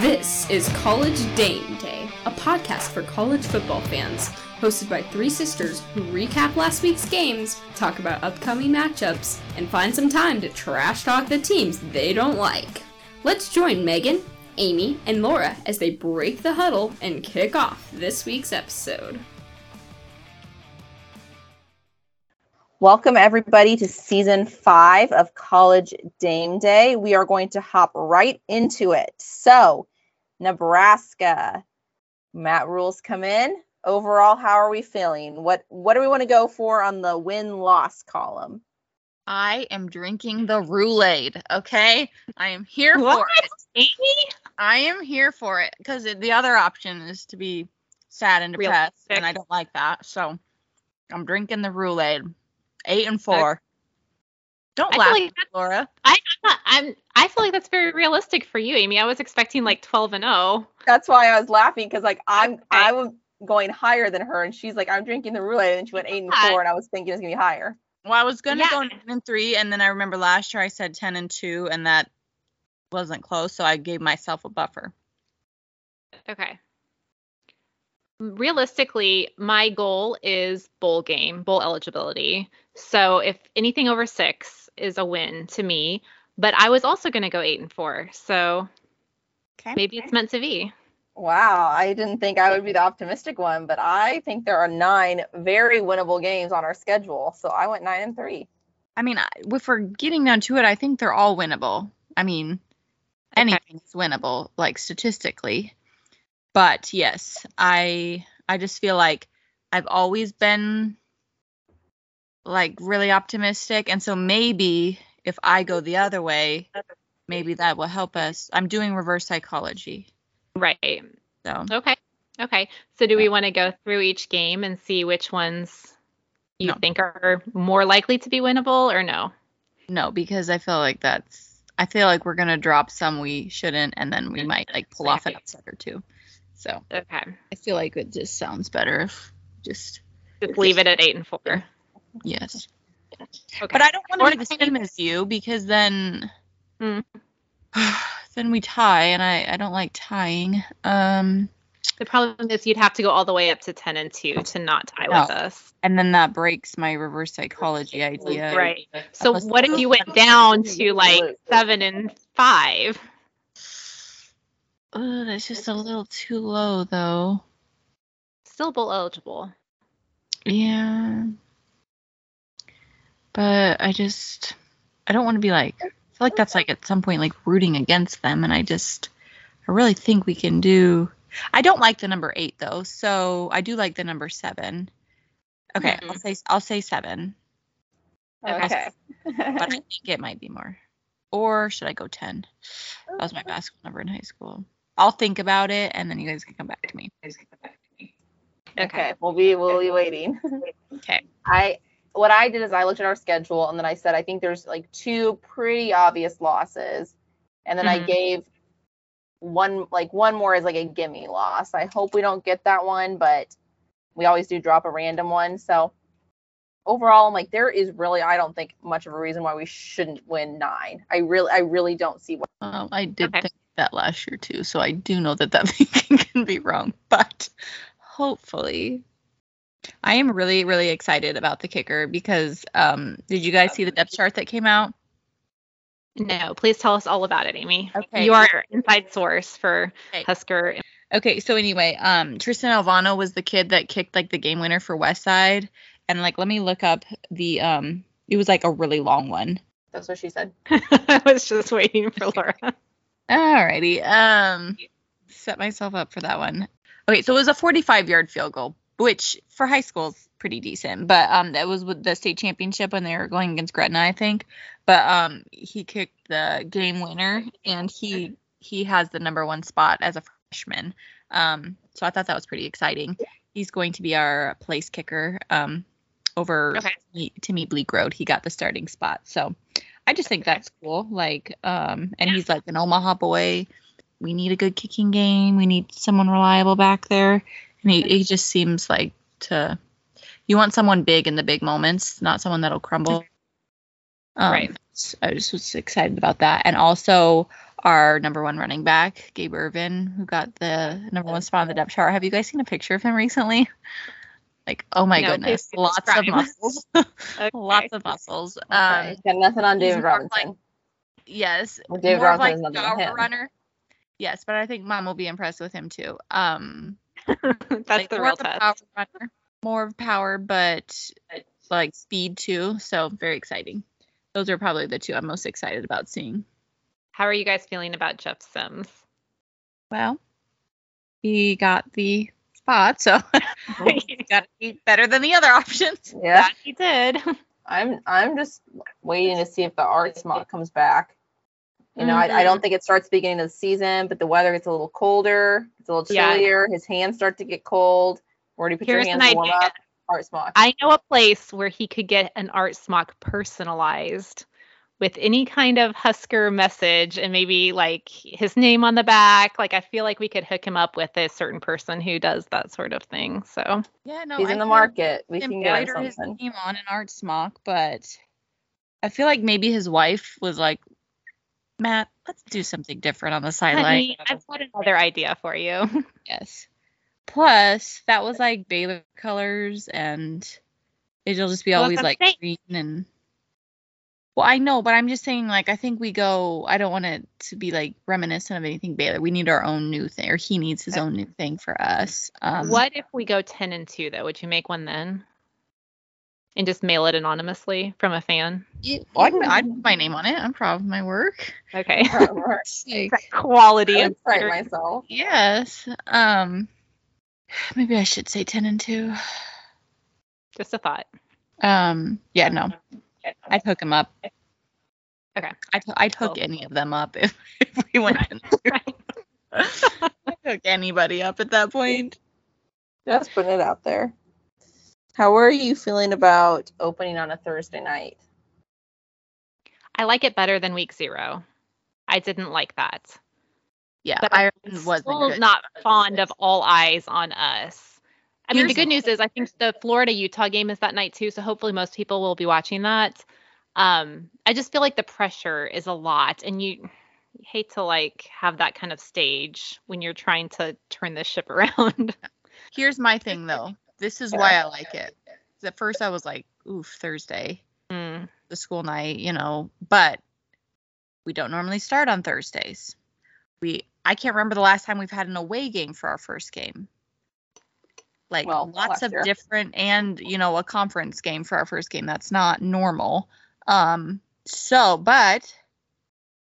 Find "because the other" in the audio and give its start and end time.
45.78-46.56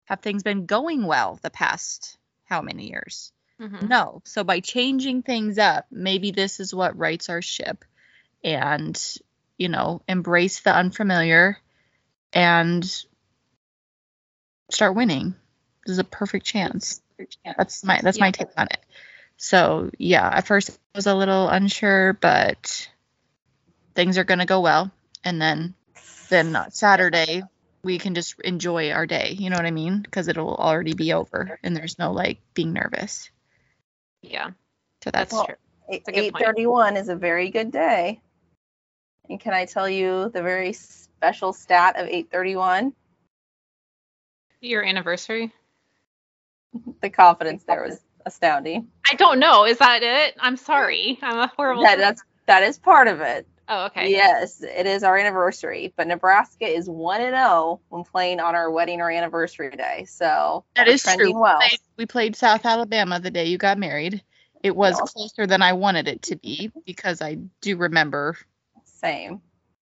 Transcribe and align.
have 0.06 0.20
things 0.20 0.44
been 0.44 0.66
going 0.66 1.06
well 1.06 1.40
the 1.42 1.50
past 1.50 2.18
how 2.46 2.62
many 2.62 2.90
years? 2.90 3.32
Mhm. 3.62 3.88
No. 3.88 4.22
So 4.26 4.44
by 4.44 4.60
changing 4.60 5.24
things 5.24 5.58
up, 5.58 5.86
maybe 5.92 6.32
this 6.32 6.60
is 6.60 6.74
what 6.74 6.98
rights 6.98 7.30
our 7.30 7.42
ship 7.42 7.86
and, 8.44 9.00
you 9.58 9.70
know, 9.70 10.02
embrace 10.08 10.62
the 10.62 10.76
unfamiliar 10.76 11.58
and 12.34 12.84
start 14.72 14.96
winning. 14.96 15.36
This 15.86 15.94
is 15.94 16.00
a 16.00 16.04
perfect 16.04 16.46
chance. 16.46 17.02
That's 17.58 17.84
my 17.84 18.00
that's 18.02 18.20
my 18.20 18.32
take 18.32 18.48
on 18.58 18.68
it. 18.72 18.80
So 19.38 19.92
yeah, 19.98 20.28
at 20.28 20.48
first 20.48 20.72
I 20.72 20.98
was 20.98 21.08
a 21.08 21.16
little 21.16 21.50
unsure, 21.50 22.14
but 22.14 22.90
things 23.96 24.18
are 24.18 24.24
gonna 24.24 24.46
go 24.46 24.62
well. 24.62 24.92
And 25.24 25.42
then 25.42 25.76
then 26.30 26.58
Saturday 26.72 27.44
we 27.84 27.98
can 28.00 28.16
just 28.16 28.40
enjoy 28.42 28.92
our 28.92 29.06
day. 29.08 29.36
You 29.38 29.50
know 29.50 29.58
what 29.58 29.66
I 29.66 29.72
mean? 29.72 30.02
Because 30.02 30.28
it'll 30.28 30.56
already 30.56 30.94
be 30.94 31.14
over 31.14 31.60
and 31.64 31.76
there's 31.76 32.00
no 32.00 32.12
like 32.12 32.40
being 32.54 32.74
nervous. 32.74 33.30
Yeah, 34.22 34.52
So 35.04 35.12
that's 35.12 35.32
that's 35.32 35.34
Well, 35.34 35.46
true. 35.46 35.56
Eight 35.90 36.04
a 36.08 36.12
good 36.12 36.32
point. 36.34 36.46
thirty-one 36.46 36.98
is 36.98 37.10
a 37.10 37.16
very 37.16 37.50
good 37.50 37.72
day. 37.72 38.22
And 39.30 39.40
can 39.40 39.54
I 39.54 39.66
tell 39.66 39.90
you 39.90 40.30
the 40.30 40.42
very 40.42 40.74
special 40.74 41.54
stat 41.54 41.98
of 41.98 42.08
eight 42.08 42.30
thirty-one? 42.32 42.94
Your 44.62 44.84
anniversary? 44.84 45.52
The 47.02 47.10
confidence 47.10 47.64
there 47.64 47.84
was 47.84 48.00
astounding. 48.26 48.88
I 49.10 49.16
don't 49.16 49.40
know. 49.40 49.66
Is 49.66 49.80
that 49.80 50.04
it? 50.04 50.36
I'm 50.40 50.56
sorry. 50.56 51.18
I'm 51.22 51.40
a 51.40 51.48
horrible. 51.48 51.84
That, 51.84 51.98
that's 51.98 52.24
that 52.46 52.64
is 52.64 52.78
part 52.78 53.08
of 53.08 53.22
it. 53.22 53.48
Oh, 53.72 53.86
okay. 53.86 54.12
Yes, 54.12 54.62
it 54.62 54.86
is 54.86 55.04
our 55.04 55.18
anniversary, 55.18 55.94
but 55.98 56.06
Nebraska 56.08 56.66
is 56.66 56.88
one 56.90 57.22
and 57.22 57.34
zero 57.34 57.80
when 57.90 58.04
playing 58.04 58.40
on 58.40 58.54
our 58.56 58.70
wedding 58.70 59.02
or 59.02 59.10
anniversary 59.10 59.72
day. 59.72 60.06
So 60.06 60.64
That 60.76 60.88
is 60.88 61.04
we're 61.04 61.16
trending 61.16 61.34
true. 61.34 61.42
Well, 61.42 61.60
We 61.60 61.68
played- 61.68 61.80
We 61.98 62.06
played 62.06 62.36
South 62.36 62.66
Alabama 62.66 63.20
the 63.20 63.32
day 63.32 63.46
you 63.46 63.58
got 63.58 63.78
married. 63.78 64.24
It 64.64 64.76
was 64.76 64.98
Yes. 65.00 65.14
closer 65.14 65.48
than 65.48 65.62
I 65.64 65.74
wanted 65.74 66.08
it 66.08 66.22
to 66.24 66.36
be 66.36 66.72
because 66.86 67.22
I 67.22 67.36
do 67.62 67.78
remember 67.78 68.38
same. 68.84 69.42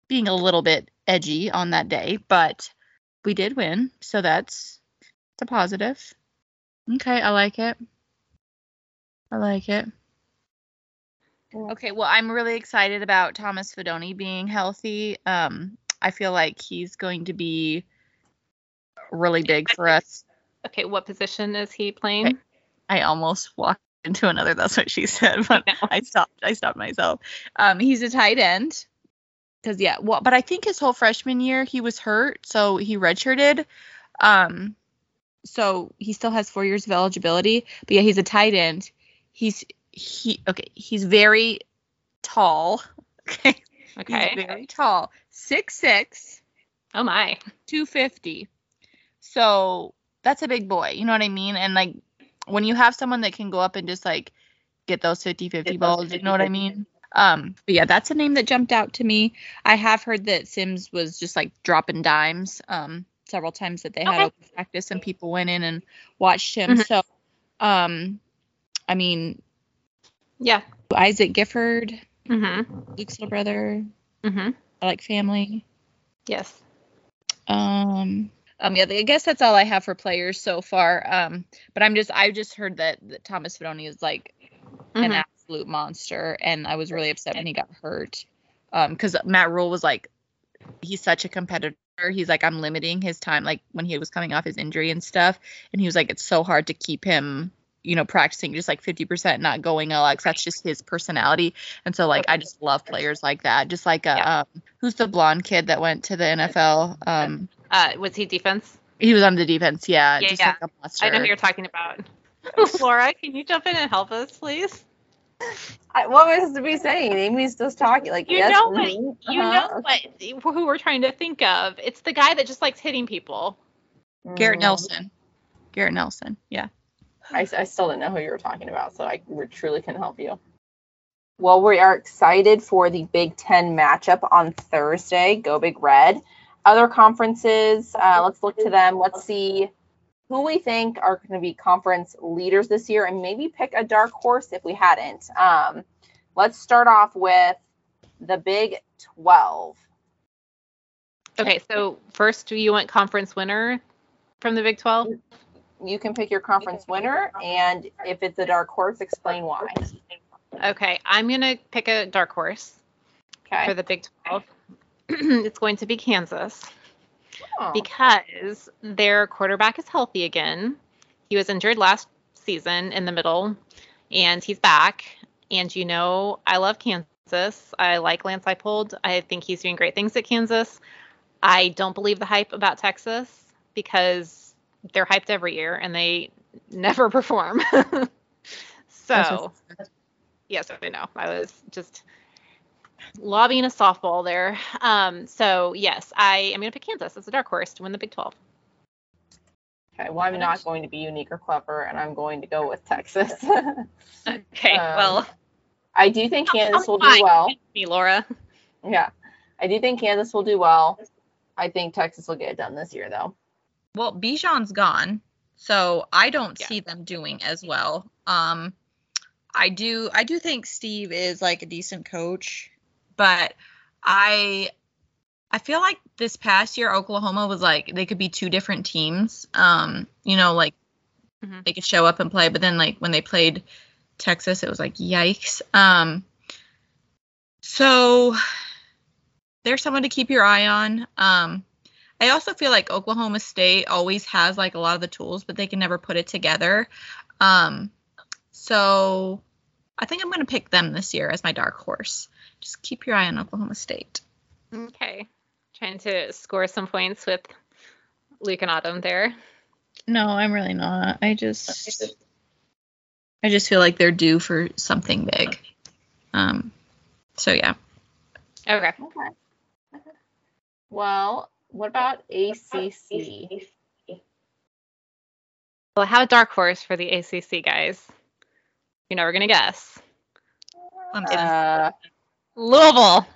being 0.09 0.29
a 0.29 0.35
little 0.35 0.63
bit 0.63 0.91
edgy 1.07 1.51
on 1.51 1.71
that 1.71 1.89
day, 1.89 2.17
but 2.29 2.73
we 3.25 3.35
did 3.35 3.57
win, 3.57 3.91
so 4.01 4.23
that's 4.23 4.81
it's 5.35 5.43
a 5.43 5.47
positive. 5.47 6.15
Okay, 6.95 7.21
I 7.21 7.31
like 7.31 7.59
it. 7.59 7.77
I 9.31 9.37
like 9.37 9.69
it. 9.69 9.87
Okay, 11.55 11.93
well, 11.93 12.09
I'm 12.11 12.31
really 12.31 12.57
excited 12.57 13.03
about 13.03 13.35
Thomas 13.35 13.75
Fidone 13.75 14.17
being 14.17 14.47
healthy. 14.47 15.17
Um, 15.27 15.77
I 16.01 16.11
feel 16.11 16.33
like 16.33 16.61
he's 16.61 16.97
going 16.97 17.27
to 17.27 17.33
be 17.33 17.85
really 19.11 19.43
big 19.43 19.71
for 19.71 19.89
us. 19.89 20.25
Okay. 20.67 20.85
What 20.85 21.07
position 21.07 21.55
is 21.55 21.73
he 21.73 21.93
playing? 21.93 22.39
I 22.89 23.03
almost 23.03 23.51
walked 23.57 23.81
into 24.05 24.29
another. 24.29 24.55
That's 24.55 24.77
what 24.77 24.91
she 24.91 25.07
said, 25.07 25.47
but 25.49 25.67
know. 25.67 25.75
I 25.83 26.01
stopped. 26.01 26.41
I 26.43 26.55
stopped 26.55 26.77
myself. 26.77 27.21
Um, 27.57 27.79
he's 27.79 28.03
a 28.03 28.11
tight 28.11 28.39
end. 28.39 28.87
Cause 29.65 29.81
yeah, 29.81 29.97
well, 30.01 30.21
but 30.21 30.35
I 30.35 30.41
think 30.41 30.65
his 30.65 30.81
whole 30.81 30.93
freshman 30.93 31.41
year 31.41 31.63
he 31.63 31.81
was 31.81 31.97
hurt, 31.97 32.45
so 32.45 32.79
he 32.79 32.99
redshirted. 32.99 33.65
Um, 34.19 34.75
so 35.45 35.93
he 35.99 36.13
still 36.15 36.33
has 36.33 36.51
four 36.51 36.65
years 36.65 36.85
of 36.87 36.93
eligibility. 36.93 37.65
But 37.87 37.95
yeah, 37.95 38.01
he's 38.01 38.19
a 38.19 38.25
tight 38.25 38.55
end. 38.55 38.91
He's 39.31 39.65
he 39.93 40.43
okay. 40.49 40.71
He's 40.75 41.05
very 41.05 41.61
tall. 42.23 42.83
Okay, 43.29 43.63
Okay. 44.01 44.31
he's 44.31 44.45
very 44.45 44.67
tall. 44.67 45.13
Six 45.31 45.75
six. 45.77 46.43
Oh 46.95 47.05
my. 47.05 47.39
250. 47.67 48.49
So 49.21 49.95
that's 50.23 50.43
a 50.43 50.49
big 50.49 50.69
boy. 50.69 50.91
You 50.97 51.05
know 51.05 51.13
what 51.13 51.23
I 51.23 51.29
mean? 51.29 51.57
And 51.57 51.75
like 51.75 51.95
when 52.47 52.65
you 52.65 52.75
have 52.75 52.95
someone 52.95 53.23
that 53.23 53.33
can 53.35 53.51
go 53.51 53.61
up 53.61 53.77
and 53.77 53.89
just 53.89 54.05
like 54.05 54.33
get 54.87 55.01
those 55.01 55.23
50-50 55.23 55.77
balls, 55.79 56.13
you 56.13 56.23
know 56.23 56.31
what 56.33 56.43
I 56.43 56.49
mean? 56.49 56.87
Um, 57.15 57.55
but 57.67 57.75
yeah, 57.75 57.85
that's 57.85 58.11
a 58.11 58.15
name 58.15 58.35
that 58.35 58.47
jumped 58.47 58.73
out 58.73 58.95
to 58.95 59.05
me. 59.05 59.35
I 59.65 59.75
have 59.77 60.03
heard 60.03 60.27
that 60.27 60.49
Sims 60.49 60.93
was 60.93 61.19
just 61.19 61.37
like 61.37 61.53
dropping 61.63 62.03
dimes 62.03 62.61
um 62.69 63.05
several 63.29 63.53
times 63.53 63.83
that 63.83 63.95
they 63.95 64.05
had 64.05 64.21
Okay. 64.21 64.23
open 64.23 64.45
practice 64.55 64.91
and 64.91 65.01
people 65.01 65.31
went 65.31 65.51
in 65.51 65.63
and 65.63 65.83
watched 66.19 66.55
him. 66.55 66.77
Mhm. 66.77 66.85
So 66.87 67.03
um 67.61 68.21
I 68.89 68.95
mean 68.95 69.43
Yeah. 70.43 70.63
Isaac 70.95 71.33
Gifford, 71.33 71.99
Mhm. 72.29 72.99
Luke's 72.99 73.19
little 73.19 73.31
brother, 73.31 73.85
Mhm. 74.25 74.55
I 74.83 74.87
like 74.87 75.01
family. 75.01 75.65
Yes. 76.27 76.61
Um, 77.47 78.31
um, 78.61 78.77
yeah, 78.77 78.87
I 78.89 79.03
guess 79.03 79.25
that's 79.25 79.41
all 79.41 79.55
I 79.55 79.65
have 79.65 79.85
for 79.85 79.95
players 79.95 80.41
so 80.41 80.61
far. 80.61 81.03
Um, 81.07 81.45
but 81.75 81.83
I'm 81.83 81.95
just, 81.95 82.11
I 82.11 82.31
just 82.31 82.55
heard 82.55 82.77
that, 82.77 82.99
that 83.09 83.25
Thomas 83.25 83.57
Fidone 83.57 83.89
is 83.89 84.03
like 84.03 84.35
an 84.95 85.11
Mhm. 85.11 85.23
absolute 85.23 85.67
monster, 85.67 86.37
and 86.41 86.67
I 86.67 86.77
was 86.77 86.93
really 86.93 87.11
upset 87.11 87.37
when 87.37 87.47
he 87.47 87.53
got 87.53 87.71
hurt. 87.81 88.25
Um, 88.73 88.91
because 88.93 89.17
Matt 89.25 89.51
Rhule 89.51 89.71
was 89.71 89.85
like, 89.85 90.09
he's 90.81 91.01
such 91.01 91.25
a 91.25 91.29
competitor. 91.29 91.77
He's 92.11 92.29
like, 92.29 92.43
I'm 92.45 92.61
limiting 92.61 93.01
his 93.01 93.21
time, 93.21 93.45
like 93.45 93.63
when 93.73 93.87
he 93.87 93.99
was 93.99 94.11
coming 94.11 94.33
off 94.33 94.45
his 94.45 94.57
injury 94.57 94.91
and 94.91 95.03
stuff, 95.03 95.39
and 95.73 95.81
he 95.81 95.87
was 95.87 95.95
like, 95.95 96.11
it's 96.11 96.25
so 96.25 96.43
hard 96.43 96.67
to 96.67 96.75
keep 96.75 97.05
him. 97.05 97.53
You 97.85 97.97
know, 97.97 98.05
practicing 98.05 98.55
just 98.55 98.69
like 98.69 98.81
50%, 98.83 99.41
not 99.41 99.61
going 99.61 99.93
all 99.93 100.05
that's 100.23 100.43
just 100.45 100.63
his 100.63 100.83
personality. 100.83 101.55
And 101.85 101.97
so, 101.97 102.07
like, 102.07 102.25
I 102.29 102.37
just 102.37 102.63
love 102.63 102.85
players 102.85 103.23
like 103.23 103.43
that. 103.43 103.69
Just 103.69 103.85
like, 103.87 104.07
uh, 104.07 104.15
Yeah. 104.19 104.39
um, 104.41 104.63
who's 104.79 104.95
the 104.95 105.09
blonde 105.09 105.43
kid 105.45 105.67
that 105.67 105.81
went 105.81 106.05
to 106.05 106.17
the 106.17 106.25
NFL? 106.25 106.97
Um, 107.07 107.49
Uh, 107.71 107.93
was 107.99 108.15
he 108.15 108.25
defense? 108.27 108.79
he 109.01 109.13
was 109.15 109.23
on 109.25 109.35
the 109.35 109.45
defense, 109.45 109.89
yeah, 109.89 110.21
Yeah, 110.21 110.29
just 110.29 110.41
yeah. 110.41 110.47
like 110.49 110.63
a 110.63 110.69
monster. 110.81 111.07
I 111.07 111.11
know 111.11 111.19
who 111.19 111.25
you're 111.25 111.35
talking 111.37 111.67
about. 111.67 112.01
Laura, 112.81 113.13
can 113.15 113.35
you 113.35 113.43
jump 113.45 113.67
in 113.67 113.75
and 113.75 113.91
help 113.91 114.13
us, 114.13 114.31
please? 114.39 114.85
I, 115.93 116.07
what 116.07 116.29
am 116.29 116.29
I 116.29 116.37
supposed 116.39 116.55
to 116.57 116.63
be 116.63 116.77
saying? 116.77 117.13
Amy's 117.15 117.57
just 117.57 117.79
talking. 117.79 118.13
Like 118.13 118.31
You 118.31 118.37
yes, 118.39 118.53
know 118.53 118.69
what- 118.69 118.87
mhm, 118.87 119.17
You 119.29 119.41
uh-huh. 119.43 119.69
know 119.69 119.81
what? 119.81 120.55
Who 120.55 120.67
we're 120.67 120.79
trying 120.79 121.03
to 121.03 121.11
think 121.11 121.43
of? 121.43 121.75
It's 121.83 122.01
the 122.03 122.13
guy 122.13 122.35
that 122.35 122.47
just 122.47 122.63
likes 122.63 122.79
hitting 122.79 123.07
people. 123.09 123.59
Garrett 124.37 124.59
Mm. 124.61 124.63
Nelson. 124.63 125.11
Garrett 125.73 125.95
Nelson, 125.95 126.37
yeah. 126.49 126.69
I, 127.33 127.47
I 127.57 127.65
still 127.65 127.89
didn't 127.89 128.01
know 128.01 128.11
who 128.11 128.21
you 128.21 128.31
were 128.31 128.39
talking 128.39 128.69
about, 128.69 128.95
so 128.95 129.05
I 129.05 129.23
re- 129.27 129.47
truly 129.47 129.83
can 129.83 129.97
help 129.97 130.19
you. 130.21 130.39
Well, 131.39 131.63
we 131.63 131.79
are 131.79 131.95
excited 131.95 132.63
for 132.63 132.91
the 132.91 133.05
Big 133.13 133.37
Ten 133.37 133.77
matchup 133.77 134.29
on 134.31 134.53
Thursday. 134.53 135.37
Go 135.37 135.59
Big 135.59 135.83
Red. 135.83 136.21
Other 136.65 136.87
conferences, 136.87 137.97
uh, 138.01 138.23
let's 138.23 138.43
look 138.43 138.57
to 138.59 138.71
them. 138.71 138.99
Let's 138.99 139.25
see 139.25 139.69
who 140.29 140.43
we 140.43 140.59
think 140.59 140.99
are 141.03 141.21
going 141.27 141.41
to 141.41 141.43
be 141.43 141.55
conference 141.55 142.15
leaders 142.21 142.69
this 142.69 142.89
year, 142.89 143.07
and 143.07 143.21
maybe 143.21 143.49
pick 143.49 143.75
a 143.77 143.83
dark 143.83 144.13
horse 144.13 144.53
if 144.53 144.65
we 144.65 144.73
hadn't. 144.73 145.29
Um, 145.37 145.85
let's 146.37 146.59
start 146.59 146.87
off 146.87 147.17
with 147.17 147.57
the 148.21 148.39
Big 148.39 148.77
12. 149.17 149.77
Okay, 151.39 151.61
so 151.71 151.99
first 152.13 152.51
you 152.51 152.73
want 152.73 152.89
conference 152.89 153.35
winner 153.35 153.81
from 154.41 154.55
the 154.55 154.63
Big 154.63 154.79
12? 154.79 155.09
You 155.85 155.99
can 155.99 156.15
pick 156.15 156.31
your 156.31 156.41
conference 156.41 156.87
winner, 156.89 157.31
and 157.43 157.87
if 158.07 158.23
it's 158.23 158.39
a 158.39 158.47
dark 158.47 158.69
horse, 158.69 159.01
explain 159.01 159.45
why. 159.45 159.67
Okay, 160.65 160.99
I'm 161.05 161.29
going 161.29 161.41
to 161.41 161.59
pick 161.71 161.89
a 161.89 162.07
dark 162.07 162.31
horse 162.33 162.75
Okay. 163.47 163.67
for 163.67 163.75
the 163.75 163.83
Big 163.83 164.05
12. 164.27 164.43
it's 165.09 165.59
going 165.59 165.77
to 165.77 165.87
be 165.87 165.97
Kansas 165.97 166.63
Oh. 167.59 167.73
because 167.73 168.69
their 168.83 169.27
quarterback 169.27 169.79
is 169.79 169.89
healthy 169.89 170.25
again. 170.25 170.77
He 171.31 171.37
was 171.37 171.49
injured 171.49 171.77
last 171.79 172.09
season 172.35 172.93
in 172.93 173.05
the 173.05 173.13
middle, 173.13 173.57
and 174.11 174.43
he's 174.45 174.59
back. 174.59 175.05
And 175.51 175.75
you 175.75 175.85
know, 175.85 176.39
I 176.47 176.59
love 176.59 176.79
Kansas. 176.79 177.75
I 177.79 177.99
like 177.99 178.25
Lance 178.25 178.45
Leipold. 178.45 178.95
I 179.05 179.21
think 179.23 179.45
he's 179.45 179.63
doing 179.63 179.77
great 179.77 179.95
things 179.95 180.17
at 180.17 180.25
Kansas. 180.25 180.81
I 181.43 181.69
don't 181.71 181.95
believe 181.95 182.19
the 182.19 182.25
hype 182.27 182.53
about 182.53 182.79
Texas 182.79 183.45
because 183.75 184.42
they're 184.93 185.07
hyped 185.07 185.31
every 185.31 185.55
year 185.55 185.75
and 185.75 185.95
they 185.95 186.31
never 186.71 187.09
perform. 187.11 187.61
so, 188.89 189.53
yes, 190.49 190.71
I 190.83 190.89
know. 190.89 191.07
I 191.17 191.39
was 191.39 191.53
just 191.71 192.03
lobbying 193.19 193.65
a 193.65 193.69
softball 193.69 194.25
there. 194.25 194.59
Um, 194.81 195.27
so 195.27 195.73
yes, 195.75 196.13
I 196.17 196.39
am 196.55 196.61
going 196.61 196.73
to 196.73 196.79
pick 196.79 196.87
Kansas 196.87 197.17
as 197.17 197.29
a 197.29 197.31
dark 197.31 197.49
horse 197.49 197.75
to 197.75 197.83
win 197.83 197.93
the 197.93 197.99
Big 197.99 198.11
12. 198.11 198.35
Okay, 199.99 200.09
well, 200.11 200.21
I'm 200.21 200.39
not 200.39 200.65
going 200.65 200.83
to 200.83 200.89
be 200.89 200.99
unique 200.99 201.29
or 201.31 201.39
clever, 201.39 201.83
and 201.83 201.99
I'm 201.99 202.15
going 202.15 202.41
to 202.41 202.47
go 202.47 202.69
with 202.69 202.85
Texas. 202.85 203.33
Okay, 204.27 204.77
Um, 204.77 204.97
well, 204.97 205.27
I 205.97 206.09
do 206.09 206.29
think 206.29 206.49
Kansas 206.53 206.87
will 206.87 206.99
do 206.99 207.09
well. 207.23 207.51
me, 207.75 207.87
Laura. 207.87 208.25
Yeah, 208.89 209.11
I 209.59 209.67
do 209.67 209.81
think 209.81 209.99
Kansas 209.99 210.33
will 210.33 210.45
do 210.45 210.59
well. 210.61 211.01
I 211.57 211.69
think 211.69 211.93
Texas 211.93 212.29
will 212.29 212.37
get 212.37 212.53
it 212.53 212.57
done 212.57 212.77
this 212.77 212.95
year, 212.95 213.11
though. 213.11 213.35
Well, 213.95 214.13
Bijan's 214.13 214.73
gone, 214.73 215.21
so 215.57 216.07
I 216.13 216.31
don't 216.31 216.59
Yeah. 216.59 216.67
see 216.67 216.81
them 216.81 217.05
doing 217.05 217.43
as 217.43 217.63
well. 217.63 218.11
Um, 218.27 218.73
I 219.55 219.69
do, 219.69 220.09
I 220.13 220.25
do 220.25 220.39
think 220.39 220.65
Steve 220.67 221.13
is 221.13 221.43
like 221.43 221.63
a 221.63 221.67
decent 221.67 222.07
coach, 222.07 222.71
but 223.17 223.55
I, 224.03 224.71
I 225.51 225.59
feel 225.59 225.81
like 225.81 225.99
this 226.17 226.37
past 226.37 226.79
year 226.79 226.93
Oklahoma 226.95 227.47
was 227.47 227.61
like 227.61 227.95
they 227.95 228.07
could 228.07 228.17
be 228.17 228.31
two 228.31 228.49
different 228.49 228.87
teams. 228.87 229.47
Um, 229.53 230.07
you 230.25 230.37
know, 230.37 230.55
like 230.55 230.75
Mhm. 231.45 231.65
they 231.65 231.75
could 231.75 231.85
show 231.85 232.07
up 232.07 232.19
and 232.21 232.31
play, 232.31 232.49
but 232.49 232.63
then 232.63 232.79
like 232.79 232.97
when 232.99 233.11
they 233.11 233.21
played 233.21 233.63
Texas, 234.17 234.63
it 234.63 234.71
was 234.71 234.79
like 234.79 234.95
yikes. 234.95 235.61
Um, 235.75 236.25
so 237.61 238.35
there's 239.65 239.83
someone 239.83 240.03
to 240.05 240.09
keep 240.09 240.31
your 240.31 240.45
eye 240.45 240.67
on. 240.69 241.07
Um, 241.19 241.65
I 242.23 242.29
also 242.29 242.55
feel 242.55 242.71
like 242.71 242.89
Oklahoma 242.89 243.41
State 243.41 243.89
always 243.89 244.25
has 244.27 244.57
like 244.57 244.77
a 244.77 244.79
lot 244.79 244.95
of 244.95 245.01
the 245.01 245.09
tools, 245.09 245.43
but 245.43 245.57
they 245.57 245.67
can 245.67 245.81
never 245.81 245.99
put 245.99 246.17
it 246.17 246.29
together. 246.29 246.89
Um, 247.41 247.91
so 248.53 249.41
I 249.99 250.07
think 250.07 250.23
I'm 250.23 250.31
going 250.31 250.47
to 250.47 250.51
pick 250.51 250.71
them 250.71 250.93
this 250.93 251.15
year 251.15 251.29
as 251.29 251.43
my 251.43 251.51
dark 251.51 251.79
horse. 251.79 252.29
Just 252.61 252.81
keep 252.81 253.09
your 253.09 253.17
eye 253.17 253.27
on 253.27 253.41
Oklahoma 253.41 253.75
State. 253.75 254.21
Okay, 254.73 255.29
trying 255.75 255.99
to 255.99 256.33
score 256.33 256.69
some 256.69 256.87
points 256.87 257.27
with 257.27 257.41
Luke 258.41 258.63
and 258.63 258.71
Autumn 258.71 259.01
there. 259.01 259.35
No, 260.07 260.29
I'm 260.29 260.53
really 260.53 260.75
not. 260.75 261.19
I 261.23 261.35
just 261.35 262.15
I 263.43 263.49
just 263.49 263.69
feel 263.69 263.81
like 263.81 263.99
they're 263.99 264.13
due 264.13 264.39
for 264.39 264.69
something 264.77 265.25
big. 265.25 265.59
Um, 266.33 266.71
so 267.37 267.53
yeah. 267.53 267.75
Okay. 268.69 268.93
Okay. 269.01 270.11
Well, 270.89 271.51
what 271.73 271.89
about 271.89 272.23
ACC? 272.31 273.63
Well, 275.97 276.05
I 276.05 276.07
have 276.07 276.23
a 276.23 276.27
dark 276.27 276.51
horse 276.51 276.83
for 276.83 276.97
the 276.97 277.11
ACC 277.11 277.63
guys. 277.65 278.07
You're 279.11 279.17
never 279.17 279.33
gonna 279.33 279.47
guess. 279.47 279.99
Clemson. 281.15 281.37
Uh, 281.37 281.91
Louisville 282.57 283.27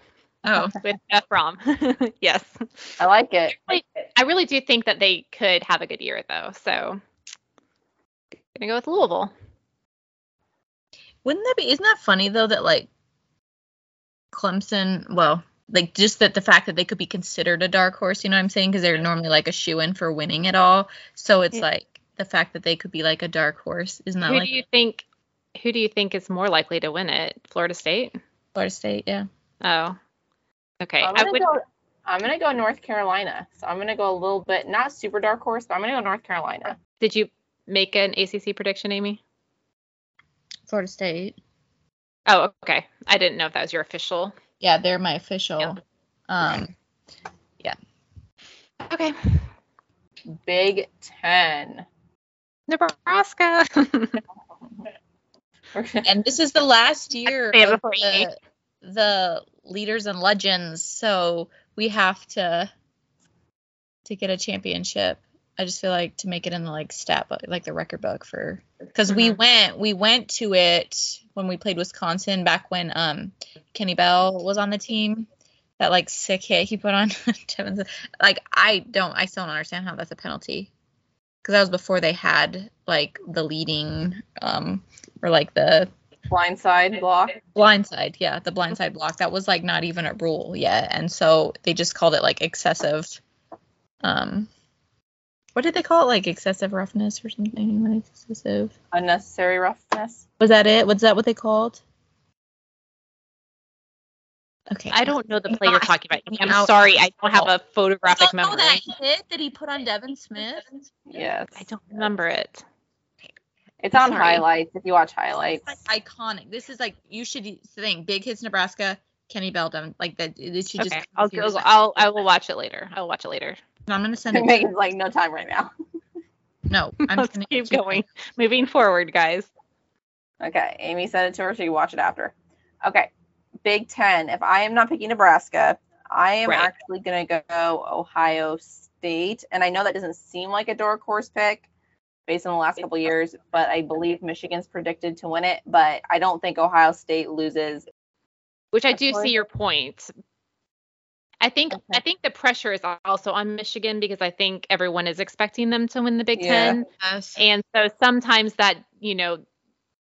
oh, 0.44 0.68
with 0.84 0.96
Jeff 1.10 1.28
Brohm. 1.28 2.12
yes. 2.20 2.42
I 2.98 3.06
like 3.06 3.34
it. 3.34 3.54
I 4.16 4.22
really 4.22 4.46
do 4.46 4.60
think 4.60 4.86
that 4.86 5.00
they 5.00 5.26
could 5.32 5.62
have 5.64 5.82
a 5.82 5.86
good 5.86 6.00
year 6.00 6.22
though. 6.28 6.52
So 6.62 7.00
gonna 8.58 8.70
go 8.70 8.76
with 8.76 8.86
Louisville. 8.86 9.32
wouldn't 11.24 11.44
that 11.44 11.54
be? 11.56 11.70
Isn't 11.70 11.82
that 11.82 11.98
funny 12.00 12.28
though 12.28 12.46
that 12.46 12.64
like 12.64 12.88
Clemson? 14.32 15.14
Well, 15.14 15.42
like 15.70 15.94
just 15.94 16.20
that 16.20 16.34
the 16.34 16.40
fact 16.40 16.66
that 16.66 16.76
they 16.76 16.84
could 16.84 16.98
be 16.98 17.06
considered 17.06 17.62
a 17.62 17.68
dark 17.68 17.96
horse. 17.96 18.24
You 18.24 18.30
know 18.30 18.36
what 18.36 18.42
I'm 18.42 18.48
saying? 18.48 18.70
Because 18.70 18.82
they're 18.82 18.98
normally 18.98 19.28
like 19.28 19.48
a 19.48 19.52
shoe 19.52 19.80
in 19.80 19.94
for 19.94 20.12
winning 20.12 20.44
it 20.44 20.54
all. 20.54 20.88
So 21.14 21.42
it's 21.42 21.56
Yeah. 21.56 21.62
like 21.62 22.00
the 22.16 22.24
fact 22.24 22.52
that 22.52 22.62
they 22.62 22.76
could 22.76 22.90
be 22.90 23.02
like 23.02 23.22
a 23.22 23.28
dark 23.28 23.58
horse. 23.58 24.00
Isn't 24.06 24.22
Who 24.22 24.34
like 24.34 24.42
do 24.44 24.48
you 24.54 24.62
think 24.70 25.06
who 25.62 25.72
do 25.72 25.78
you 25.78 25.88
think 25.88 26.14
is 26.14 26.28
more 26.28 26.48
likely 26.48 26.80
to 26.80 26.92
win 26.92 27.08
it? 27.08 27.40
Florida 27.48 27.74
State? 27.74 28.14
Florida 28.52 28.70
State? 28.70 29.04
Yeah. 29.06 29.24
Oh. 29.62 29.96
Okay. 30.82 31.02
I'm 31.02 31.14
gonna 31.14 31.32
would 31.32 31.42
go. 31.42 31.58
I'm 32.04 32.20
gonna 32.20 32.38
go 32.38 32.52
North 32.52 32.82
Carolina. 32.82 33.48
So 33.58 33.66
I'm 33.66 33.78
gonna 33.78 33.96
go 33.96 34.10
a 34.10 34.18
little 34.18 34.42
bit 34.42 34.68
not 34.68 34.92
super 34.92 35.18
dark 35.18 35.40
horse, 35.40 35.66
but 35.66 35.74
I'm 35.74 35.80
gonna 35.80 35.94
go 35.94 36.00
North 36.00 36.22
Carolina. 36.22 36.78
did 37.00 37.14
you 37.16 37.28
make 37.66 37.96
an 37.96 38.14
ACC 38.16 38.54
prediction, 38.54 38.92
Amy? 38.92 39.22
Florida 40.66 40.88
State. 40.88 41.38
Oh, 42.26 42.52
okay. 42.64 42.86
I 43.06 43.18
didn't 43.18 43.38
know 43.38 43.46
if 43.46 43.52
that 43.54 43.62
was 43.62 43.72
your 43.72 43.82
official. 43.82 44.34
Yeah, 44.60 44.78
they're 44.78 44.98
my 44.98 45.14
official. 45.14 45.78
Um, 46.28 46.74
yeah. 47.58 47.74
Okay. 48.92 49.12
Big 50.44 50.88
Ten. 51.00 51.86
Nebraska. 52.68 53.64
and 56.06 56.24
this 56.24 56.38
is 56.40 56.52
the 56.52 56.64
last 56.64 57.14
year 57.14 57.50
of 57.50 57.80
the, 57.80 58.36
the 58.82 59.42
leaders 59.64 60.06
and 60.06 60.20
legends, 60.20 60.82
so 60.82 61.48
we 61.76 61.88
have 61.88 62.24
to 62.28 62.70
to 64.04 64.16
get 64.16 64.30
a 64.30 64.36
championship. 64.36 65.20
I 65.58 65.64
just 65.64 65.80
feel 65.80 65.90
like 65.90 66.16
to 66.18 66.28
make 66.28 66.46
it 66.46 66.52
in 66.52 66.64
the 66.64 66.70
like 66.70 66.92
stat 66.92 67.28
book, 67.28 67.40
like 67.46 67.64
the 67.64 67.72
record 67.72 68.00
book 68.02 68.24
for 68.24 68.62
because 68.78 69.12
we 69.12 69.30
Mhm. 69.30 69.38
went 69.38 69.78
we 69.78 69.92
went 69.94 70.28
to 70.30 70.54
it 70.54 71.18
when 71.34 71.48
we 71.48 71.56
played 71.56 71.76
Wisconsin 71.78 72.44
back 72.44 72.70
when 72.70 72.92
um 72.94 73.32
Kenny 73.72 73.94
Bell 73.94 74.42
was 74.44 74.58
on 74.58 74.70
the 74.70 74.78
team. 74.78 75.26
That 75.78 75.90
like 75.90 76.08
sick 76.08 76.42
hit 76.42 76.68
he 76.68 76.78
put 76.78 76.94
on 76.94 77.10
Devin's 77.56 77.82
like 78.20 78.40
I 78.52 78.78
don't 78.78 79.12
I 79.12 79.26
still 79.26 79.44
don't 79.44 79.50
understand 79.50 79.86
how 79.86 79.94
that's 79.94 80.10
a 80.10 80.16
penalty 80.16 80.70
because 81.42 81.52
that 81.52 81.60
was 81.60 81.70
before 81.70 82.00
they 82.00 82.12
had 82.12 82.70
like 82.86 83.18
the 83.28 83.42
leading 83.42 84.14
um 84.40 84.82
or 85.22 85.28
like 85.30 85.52
the 85.54 85.88
Blindside 86.30 86.98
block. 87.00 87.30
blindside 87.54 88.16
yeah 88.18 88.38
the 88.40 88.50
blindside 88.52 88.94
block 88.94 89.18
that 89.18 89.30
was 89.30 89.46
like 89.46 89.62
not 89.62 89.84
even 89.84 90.06
a 90.06 90.14
rule 90.14 90.54
yet 90.56 90.88
and 90.90 91.12
so 91.12 91.52
they 91.62 91.72
just 91.74 91.94
called 91.94 92.14
it 92.14 92.22
like 92.22 92.40
excessive 92.40 93.06
um 94.02 94.48
what 95.56 95.62
did 95.62 95.72
they 95.72 95.82
call 95.82 96.02
it 96.02 96.06
like 96.08 96.26
excessive 96.26 96.74
roughness 96.74 97.24
or 97.24 97.30
something 97.30 97.82
like 97.90 98.04
excessive 98.06 98.78
Unnecessary 98.92 99.56
roughness. 99.56 100.26
was 100.38 100.50
that 100.50 100.66
it 100.66 100.86
was 100.86 101.00
that 101.00 101.16
what 101.16 101.24
they 101.24 101.32
called 101.32 101.80
okay 104.70 104.90
I 104.92 105.04
don't 105.04 105.26
know 105.30 105.38
the 105.38 105.48
I'm 105.48 105.56
play 105.56 105.70
you're 105.70 105.80
talking 105.80 106.10
about. 106.10 106.22
I'm 106.38 106.50
out. 106.50 106.66
sorry, 106.66 106.98
I 106.98 107.08
don't 107.22 107.32
have 107.32 107.48
a 107.48 107.52
You 107.52 107.58
photographic 107.72 108.34
don't 108.34 108.36
know 108.36 108.50
memory. 108.50 108.58
that 108.58 108.80
hit 109.00 109.22
that 109.30 109.40
he 109.40 109.48
put 109.48 109.70
on 109.70 109.84
Devin 109.84 110.14
Smith 110.16 110.62
Yes. 111.06 111.46
I 111.58 111.62
don't 111.62 111.82
remember 111.90 112.26
it. 112.26 112.62
It's 113.78 113.94
on 113.94 114.10
Sorry. 114.10 114.22
highlights 114.22 114.74
if 114.74 114.84
you 114.84 114.92
watch 114.92 115.12
highlights. 115.12 115.62
It's 115.66 115.86
like 115.88 116.04
iconic 116.04 116.50
this 116.50 116.68
is 116.68 116.78
like 116.78 116.96
you 117.08 117.24
should 117.24 117.62
think 117.76 118.04
big 118.06 118.24
hits 118.24 118.42
Nebraska 118.42 118.98
Kenny 119.28 119.50
Bell 119.50 119.70
Devin 119.70 119.94
like 119.98 120.16
that 120.18 120.38
it 120.38 120.68
should 120.68 120.82
just 120.82 120.94
Okay, 120.94 121.04
I'll 121.16 121.28
go. 121.28 121.56
I'll 121.64 121.92
I 121.96 122.10
will 122.10 122.24
watch 122.24 122.50
it 122.50 122.56
later. 122.56 122.88
I'll 122.94 123.08
watch 123.08 123.24
it 123.24 123.28
later. 123.28 123.56
I'm 123.88 124.02
gonna 124.02 124.16
send 124.16 124.36
it 124.36 124.40
to 124.40 124.46
Megan's 124.46 124.76
like 124.76 124.94
no 124.94 125.08
time 125.08 125.32
right 125.32 125.48
now. 125.48 125.70
no 126.70 126.92
I'm 127.08 127.18
Let's 127.18 127.32
sending 127.32 127.46
it 127.50 127.54
keep 127.54 127.64
to 127.66 127.76
you. 127.76 127.82
going. 127.82 128.04
Moving 128.36 128.66
forward, 128.66 129.12
guys. 129.12 129.44
Okay, 130.42 130.76
Amy 130.80 131.06
sent 131.06 131.28
it 131.28 131.34
to 131.36 131.42
her, 131.44 131.54
so 131.54 131.62
you 131.62 131.72
watch 131.72 131.92
it 131.94 131.98
after. 131.98 132.34
Okay, 132.86 133.10
Big 133.64 133.88
Ten. 133.88 134.28
If 134.28 134.42
I 134.42 134.62
am 134.62 134.74
not 134.74 134.88
picking 134.88 135.08
Nebraska, 135.08 135.78
I 136.10 136.34
am 136.34 136.50
Right. 136.50 136.58
actually 136.58 137.00
going 137.00 137.26
to 137.26 137.42
go 137.48 137.86
Ohio 137.90 138.58
State. 138.58 139.44
And 139.50 139.64
I 139.64 139.70
know 139.70 139.82
that 139.84 139.94
doesn't 139.94 140.14
seem 140.16 140.50
like 140.50 140.68
a 140.68 140.74
dark 140.74 141.00
horse 141.02 141.28
pick 141.30 141.68
based 142.26 142.46
on 142.46 142.52
the 142.52 142.58
last 142.58 142.78
couple 142.80 142.98
years, 142.98 143.34
but 143.50 143.68
I 143.70 143.82
believe 143.82 144.22
Michigan's 144.22 144.66
predicted 144.66 145.16
to 145.18 145.28
win 145.28 145.44
it. 145.44 145.62
But 145.66 146.02
I 146.10 146.18
don't 146.18 146.40
think 146.42 146.58
Ohio 146.58 146.92
State 146.92 147.30
loses. 147.30 147.88
Which 148.76 148.84
I 148.84 148.92
do 148.92 149.12
fine. 149.12 149.22
see 149.22 149.30
your 149.32 149.44
point. 149.46 150.10
I 151.40 151.48
think 151.50 151.72
Okay. 151.74 151.82
I 151.94 152.00
think 152.00 152.22
the 152.22 152.30
pressure 152.30 152.72
is 152.72 152.80
also 153.04 153.32
on 153.32 153.56
Michigan 153.56 154.00
because 154.00 154.20
I 154.22 154.30
think 154.30 154.66
everyone 154.70 155.06
is 155.06 155.18
expecting 155.20 155.70
them 155.70 155.88
to 155.88 156.02
win 156.02 156.18
the 156.18 156.24
Big 156.24 156.42
Yeah. 156.44 156.52
Ten, 156.72 156.86
Yes. 157.02 157.34
and 157.38 157.62
so 157.74 157.88
sometimes 157.98 158.54
that 158.54 158.76
you 159.00 159.14
know 159.14 159.44